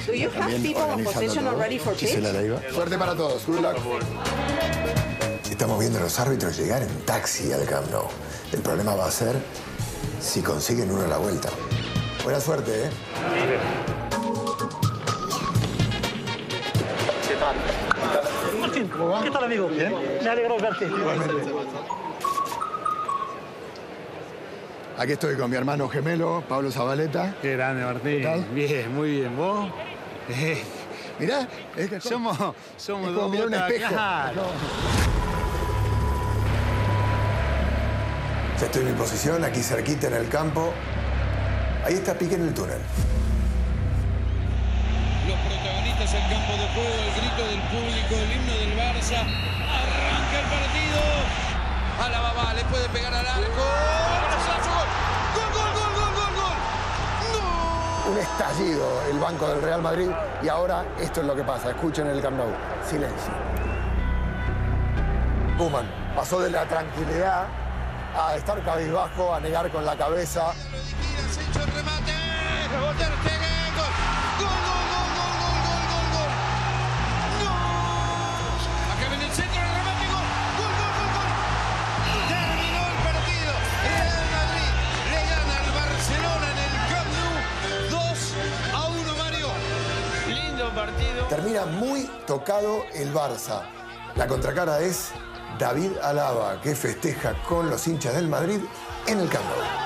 Do 0.07 0.15
you 0.15 0.29
have 0.29 0.39
También 0.39 0.63
people 0.63 0.83
in 0.85 1.07
organizando 1.07 1.35
todo. 1.35 1.51
already 1.51 1.79
for 1.79 1.93
pitch? 1.95 2.09
Gisela 2.11 2.33
Leiva. 2.33 2.61
Suerte 2.73 2.97
para 2.97 3.15
todos, 3.17 3.45
good 3.47 3.61
luck. 3.61 5.14
Estamos 5.65 5.81
viendo 5.81 5.99
a 5.99 6.03
los 6.03 6.21
árbitros 6.21 6.59
llegar 6.59 6.83
en 6.83 6.91
taxi 7.07 7.51
al 7.51 7.65
Camp 7.65 7.91
Nou. 7.91 8.07
El 8.53 8.61
problema 8.61 8.95
va 8.97 9.07
a 9.07 9.11
ser 9.11 9.35
si 10.21 10.43
consiguen 10.43 10.91
uno 10.91 11.05
a 11.05 11.09
la 11.09 11.17
vuelta. 11.17 11.49
Buena 12.23 12.39
suerte, 12.39 12.85
¿eh? 12.85 12.91
Martín, 18.61 18.91
¿qué 19.23 19.31
tal 19.31 19.45
amigo? 19.45 19.69
Bien. 19.69 19.95
Me 20.23 20.29
alegro 20.29 20.59
verte. 20.59 20.87
Aquí 24.99 25.13
estoy 25.13 25.35
con 25.39 25.49
mi 25.49 25.57
hermano 25.57 25.89
gemelo, 25.89 26.45
Pablo 26.47 26.71
Zabaleta. 26.71 27.37
Qué 27.41 27.57
grande, 27.57 27.87
Martín. 27.87 28.19
¿Qué 28.19 28.23
tal? 28.23 28.45
Bien, 28.53 28.95
muy 28.95 29.11
bien. 29.13 29.35
¿Vos? 29.35 29.71
Eh, 30.29 30.63
Mirá, 31.19 31.49
es 31.77 31.89
que 31.89 32.01
somos, 32.01 32.37
somos 32.77 33.09
es 33.09 33.15
como 33.15 33.21
dos 33.21 33.31
mirar 33.31 33.47
un 33.47 33.55
espejo. 33.55 33.89
claro. 33.89 34.43
Ya 38.61 38.67
estoy 38.67 38.83
en 38.83 38.93
mi 38.93 38.97
posición, 38.97 39.43
aquí 39.45 39.61
cerquita 39.61 40.07
en 40.07 40.15
el 40.15 40.29
campo. 40.29 40.73
Ahí 41.85 41.95
está 41.95 42.15
Pique 42.15 42.37
en 42.37 42.43
el 42.43 42.55
túnel. 42.55 42.79
Los 45.27 45.39
protagonistas 45.39 46.15
en 46.15 46.23
campo 46.31 46.53
de 46.53 46.69
juego, 46.69 46.95
el 47.03 47.11
grito 47.21 47.43
del 47.51 47.61
público, 47.69 48.15
el 48.15 48.33
himno 48.33 48.55
del 48.55 48.79
Barça. 48.79 49.21
Arranca 49.21 50.39
el 50.39 50.47
partido. 50.47 51.01
A 52.01 52.09
la 52.09 52.21
babá, 52.21 52.55
le 52.55 52.65
puede 52.65 52.89
pegar 52.91 53.13
al 53.13 53.27
arco. 53.27 53.65
¡Gol, 55.35 55.51
gol, 55.53 55.71
gol, 55.75 55.91
gol, 55.95 56.13
gol, 56.15 56.33
gol! 57.33 58.13
Un 58.13 58.19
estallido 58.19 58.87
el 59.11 59.19
banco 59.19 59.49
del 59.49 59.63
Real 59.63 59.83
Madrid 59.83 60.11
y 60.43 60.49
ahora 60.49 60.85
esto 61.01 61.23
es 61.23 61.27
lo 61.27 61.35
que 61.35 61.43
pasa. 61.43 61.71
Escuchen 61.71 62.07
el 62.07 62.23
Camp 62.23 62.37
Nou. 62.37 62.53
Silencio. 62.89 63.33
Kuman 65.59 65.87
pasó 66.15 66.41
de 66.41 66.51
la 66.51 66.65
tranquilidad 66.67 67.47
a 68.17 68.37
estar 68.37 68.63
cabizbajo, 68.63 69.35
a 69.35 69.41
negar 69.41 69.71
con 69.71 69.85
la 69.85 69.97
cabeza. 69.97 70.53
Se 71.33 71.41
echó 71.41 71.61
el 71.65 71.73
remate. 71.73 72.13
Ter 72.99 73.13
Stegen, 73.23 73.75
gol. 73.75 73.93
Gol, 74.39 74.59
gol, 74.67 74.85
gol, 74.93 75.09
gol, 75.15 75.35
gol, 75.41 75.57
gol, 75.65 75.85
gol, 75.91 76.07
gol. 76.15 76.31
¡No! 77.43 77.51
Acá 78.93 79.05
viene 79.09 79.25
el 79.25 79.33
centro, 79.33 79.61
el 79.61 79.71
remate, 79.75 80.05
gol. 80.15 80.27
Gol, 80.59 80.73
gol, 80.79 80.93
gol, 80.99 81.11
gol. 81.17 81.31
Terminó 82.29 82.83
el 82.87 82.99
partido. 83.09 83.53
Real 83.85 84.27
Madrid 84.35 84.73
le 85.11 85.21
gana 85.31 85.55
al 85.59 85.69
Barcelona 85.81 86.47
en 86.53 86.59
el 86.65 86.75
Camp 86.91 87.11
Nou. 87.19 87.35
2 87.91 88.19
a 88.75 88.77
1, 88.89 89.15
Mario. 89.17 89.49
Lindo 90.29 90.65
partido. 90.75 91.21
Termina 91.29 91.63
muy 91.67 92.11
tocado 92.27 92.85
el 92.95 93.13
Barça. 93.13 93.63
La 94.15 94.27
contracara 94.29 94.81
es 94.81 95.11
David 95.59 95.99
Alaba, 96.03 96.61
que 96.61 96.75
festeja 96.75 97.35
con 97.49 97.71
los 97.71 97.87
hinchas 97.87 98.15
del 98.15 98.29
Madrid 98.29 98.61
en 99.07 99.21
el 99.21 99.29
Camp 99.29 99.45
Nou. 99.45 99.85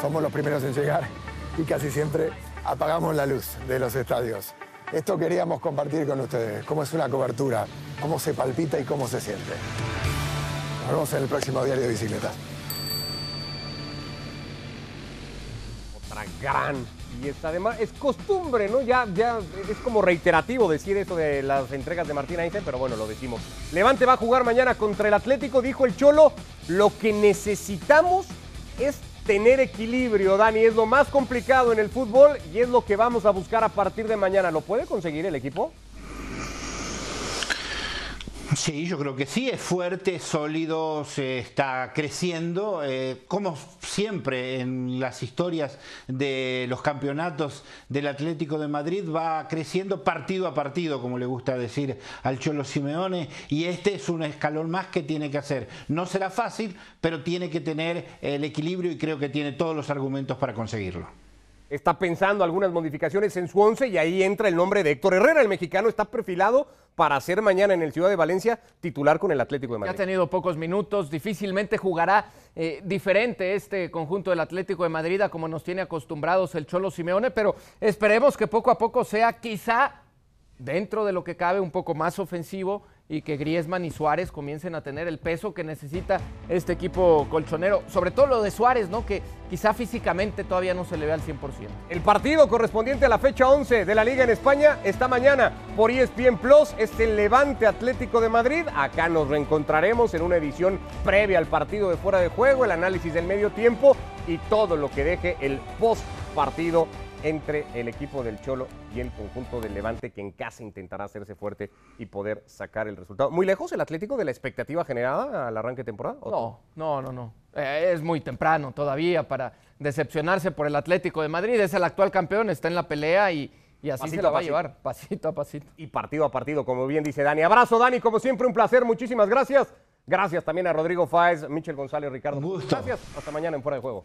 Somos 0.00 0.22
los 0.22 0.32
primeros 0.32 0.62
en 0.62 0.74
llegar 0.74 1.08
y 1.56 1.62
casi 1.62 1.90
siempre 1.90 2.30
apagamos 2.64 3.14
la 3.14 3.26
luz 3.26 3.56
de 3.68 3.78
los 3.78 3.94
estadios. 3.94 4.54
Esto 4.92 5.18
queríamos 5.18 5.60
compartir 5.60 6.06
con 6.06 6.20
ustedes, 6.20 6.64
cómo 6.64 6.82
es 6.82 6.92
una 6.92 7.08
cobertura, 7.08 7.66
cómo 8.00 8.18
se 8.18 8.34
palpita 8.34 8.78
y 8.78 8.84
cómo 8.84 9.08
se 9.08 9.20
siente. 9.20 9.52
Nos 10.82 10.90
vemos 10.90 11.12
en 11.14 11.22
el 11.22 11.28
próximo 11.28 11.64
diario 11.64 11.82
de 11.82 11.88
bicicleta. 11.88 12.30
Otra 15.96 16.24
gran 16.40 16.86
fiesta. 17.20 17.48
Además, 17.48 17.80
es 17.80 17.90
costumbre, 17.92 18.68
¿no? 18.68 18.82
Ya, 18.82 19.06
ya 19.14 19.38
es 19.68 19.76
como 19.78 20.02
reiterativo 20.02 20.70
decir 20.70 20.96
eso 20.96 21.16
de 21.16 21.42
las 21.42 21.72
entregas 21.72 22.06
de 22.06 22.14
Martín 22.14 22.40
Einstein, 22.40 22.64
pero 22.64 22.78
bueno, 22.78 22.96
lo 22.96 23.06
decimos. 23.06 23.40
Levante 23.72 24.06
va 24.06 24.14
a 24.14 24.16
jugar 24.16 24.44
mañana 24.44 24.74
contra 24.74 25.08
el 25.08 25.14
Atlético, 25.14 25.62
dijo 25.62 25.86
el 25.86 25.96
Cholo. 25.96 26.32
Lo 26.68 26.96
que 26.98 27.12
necesitamos 27.12 28.26
es 28.78 28.98
tener 29.26 29.60
equilibrio, 29.60 30.36
Dani. 30.36 30.60
Es 30.60 30.74
lo 30.74 30.86
más 30.86 31.08
complicado 31.08 31.72
en 31.72 31.78
el 31.78 31.88
fútbol 31.88 32.38
y 32.52 32.58
es 32.58 32.68
lo 32.68 32.84
que 32.84 32.96
vamos 32.96 33.24
a 33.26 33.30
buscar 33.30 33.64
a 33.64 33.68
partir 33.68 34.06
de 34.08 34.16
mañana. 34.16 34.50
¿Lo 34.50 34.60
puede 34.60 34.86
conseguir 34.86 35.26
el 35.26 35.34
equipo? 35.34 35.72
Sí, 38.52 38.86
yo 38.86 38.98
creo 38.98 39.16
que 39.16 39.26
sí, 39.26 39.48
es 39.48 39.60
fuerte, 39.60 40.20
sólido, 40.20 41.04
se 41.04 41.38
está 41.38 41.92
creciendo, 41.94 42.82
eh, 42.84 43.22
como 43.26 43.56
siempre 43.80 44.60
en 44.60 45.00
las 45.00 45.22
historias 45.22 45.78
de 46.08 46.66
los 46.68 46.82
campeonatos 46.82 47.64
del 47.88 48.06
Atlético 48.06 48.58
de 48.58 48.68
Madrid, 48.68 49.04
va 49.10 49.48
creciendo 49.48 50.04
partido 50.04 50.46
a 50.46 50.54
partido, 50.54 51.00
como 51.00 51.18
le 51.18 51.26
gusta 51.26 51.56
decir 51.56 51.98
al 52.22 52.38
Cholo 52.38 52.64
Simeone, 52.64 53.28
y 53.48 53.64
este 53.64 53.94
es 53.94 54.08
un 54.08 54.22
escalón 54.22 54.70
más 54.70 54.86
que 54.88 55.02
tiene 55.02 55.30
que 55.30 55.38
hacer. 55.38 55.68
No 55.88 56.06
será 56.06 56.30
fácil, 56.30 56.76
pero 57.00 57.24
tiene 57.24 57.50
que 57.50 57.60
tener 57.60 58.06
el 58.20 58.44
equilibrio 58.44 58.92
y 58.92 58.98
creo 58.98 59.18
que 59.18 59.30
tiene 59.30 59.52
todos 59.52 59.74
los 59.74 59.90
argumentos 59.90 60.36
para 60.36 60.54
conseguirlo. 60.54 61.23
Está 61.70 61.98
pensando 61.98 62.44
algunas 62.44 62.70
modificaciones 62.72 63.36
en 63.36 63.48
su 63.48 63.58
once 63.60 63.88
y 63.88 63.96
ahí 63.96 64.22
entra 64.22 64.48
el 64.48 64.54
nombre 64.54 64.82
de 64.82 64.92
Héctor 64.92 65.14
Herrera. 65.14 65.40
El 65.40 65.48
mexicano 65.48 65.88
está 65.88 66.04
perfilado 66.04 66.68
para 66.94 67.20
ser 67.20 67.42
mañana 67.42 67.74
en 67.74 67.82
el 67.82 67.92
Ciudad 67.92 68.08
de 68.08 68.16
Valencia 68.16 68.60
titular 68.80 69.18
con 69.18 69.32
el 69.32 69.40
Atlético 69.40 69.72
de 69.74 69.80
Ya 69.80 69.84
ha 69.84 69.86
Madrid. 69.86 69.96
tenido 69.96 70.28
pocos 70.28 70.56
minutos, 70.56 71.10
difícilmente 71.10 71.78
jugará 71.78 72.26
eh, 72.54 72.80
diferente 72.84 73.54
este 73.54 73.90
conjunto 73.90 74.30
del 74.30 74.40
Atlético 74.40 74.82
de 74.84 74.90
Madrid 74.90 75.20
a 75.22 75.28
como 75.30 75.48
nos 75.48 75.64
tiene 75.64 75.82
acostumbrados 75.82 76.54
el 76.54 76.66
Cholo 76.66 76.90
Simeone, 76.90 77.30
pero 77.30 77.56
esperemos 77.80 78.36
que 78.36 78.46
poco 78.46 78.70
a 78.70 78.78
poco 78.78 79.02
sea 79.02 79.32
quizá 79.40 80.02
dentro 80.58 81.04
de 81.04 81.12
lo 81.12 81.24
que 81.24 81.36
cabe 81.36 81.58
un 81.60 81.70
poco 81.70 81.94
más 81.94 82.18
ofensivo 82.18 82.82
y 83.08 83.22
que 83.22 83.36
Griezmann 83.36 83.84
y 83.84 83.90
Suárez 83.90 84.32
comiencen 84.32 84.74
a 84.74 84.82
tener 84.82 85.08
el 85.08 85.18
peso 85.18 85.52
que 85.52 85.62
necesita 85.62 86.20
este 86.48 86.72
equipo 86.72 87.26
colchonero, 87.30 87.82
sobre 87.88 88.10
todo 88.10 88.26
lo 88.26 88.42
de 88.42 88.50
Suárez, 88.50 88.88
¿no? 88.88 89.04
Que 89.04 89.22
quizá 89.50 89.74
físicamente 89.74 90.42
todavía 90.42 90.72
no 90.72 90.84
se 90.84 90.96
le 90.96 91.06
ve 91.06 91.12
al 91.12 91.20
100%. 91.20 91.36
El 91.90 92.00
partido 92.00 92.48
correspondiente 92.48 93.04
a 93.04 93.08
la 93.08 93.18
fecha 93.18 93.48
11 93.48 93.84
de 93.84 93.94
la 93.94 94.04
Liga 94.04 94.24
en 94.24 94.30
España 94.30 94.78
está 94.84 95.06
mañana 95.06 95.52
por 95.76 95.90
ESPN 95.90 96.38
Plus. 96.38 96.74
Es 96.78 96.98
el 96.98 97.16
Levante 97.16 97.66
Atlético 97.66 98.20
de 98.20 98.30
Madrid. 98.30 98.66
Acá 98.74 99.08
nos 99.08 99.28
reencontraremos 99.28 100.14
en 100.14 100.22
una 100.22 100.36
edición 100.36 100.78
previa 101.04 101.38
al 101.38 101.46
partido 101.46 101.90
de 101.90 101.96
fuera 101.96 102.20
de 102.20 102.28
juego, 102.28 102.64
el 102.64 102.70
análisis 102.70 103.12
del 103.12 103.26
medio 103.26 103.50
tiempo 103.50 103.96
y 104.26 104.38
todo 104.48 104.76
lo 104.76 104.90
que 104.90 105.04
deje 105.04 105.36
el 105.40 105.58
post 105.78 106.02
partido 106.34 106.88
entre 107.24 107.64
el 107.74 107.88
equipo 107.88 108.22
del 108.22 108.40
Cholo 108.42 108.68
y 108.94 109.00
el 109.00 109.10
conjunto 109.10 109.60
del 109.60 109.74
Levante 109.74 110.10
que 110.10 110.20
en 110.20 110.30
casa 110.30 110.62
intentará 110.62 111.04
hacerse 111.04 111.34
fuerte 111.34 111.70
y 111.98 112.06
poder 112.06 112.44
sacar 112.46 112.86
el 112.86 112.96
resultado. 112.96 113.30
¿Muy 113.30 113.46
lejos 113.46 113.72
el 113.72 113.80
Atlético 113.80 114.16
de 114.16 114.26
la 114.26 114.30
expectativa 114.30 114.84
generada 114.84 115.48
al 115.48 115.56
arranque 115.56 115.80
de 115.80 115.86
temporada? 115.86 116.18
¿O 116.20 116.30
No, 116.30 116.60
no, 116.76 117.02
no, 117.02 117.12
no. 117.12 117.34
Eh, 117.54 117.92
es 117.94 118.02
muy 118.02 118.20
temprano 118.20 118.72
todavía 118.72 119.26
para 119.26 119.54
decepcionarse 119.78 120.50
por 120.50 120.66
el 120.66 120.76
Atlético 120.76 121.22
de 121.22 121.28
Madrid. 121.28 121.58
Es 121.58 121.72
el 121.74 121.82
actual 121.82 122.10
campeón, 122.10 122.50
está 122.50 122.68
en 122.68 122.74
la 122.74 122.86
pelea 122.86 123.32
y, 123.32 123.50
y 123.82 123.90
así 123.90 124.02
Pasito 124.02 124.16
se 124.16 124.22
la 124.22 124.30
va 124.30 124.38
a 124.40 124.42
llevar, 124.42 124.76
pasito 124.82 125.28
a 125.28 125.32
pasito. 125.32 125.66
y 125.78 125.86
partido 125.86 126.26
a 126.26 126.30
partido, 126.30 126.64
como 126.64 126.86
bien 126.86 127.02
dice 127.02 127.22
Dani. 127.22 127.42
Abrazo, 127.42 127.78
Dani, 127.78 128.00
como 128.00 128.20
siempre, 128.20 128.46
un 128.46 128.52
placer, 128.52 128.84
muchísimas 128.84 129.28
gracias. 129.28 129.72
Gracias 130.06 130.44
también 130.44 130.66
a 130.66 130.72
Rodrigo 130.74 131.06
Fáez, 131.06 131.48
Michel 131.48 131.76
González, 131.76 132.12
Ricardo. 132.12 132.38
Gracias, 132.68 133.00
hasta 133.16 133.30
mañana 133.30 133.56
en 133.56 133.62
Fuera 133.62 133.76
de 133.76 133.80
Juego. 133.80 134.04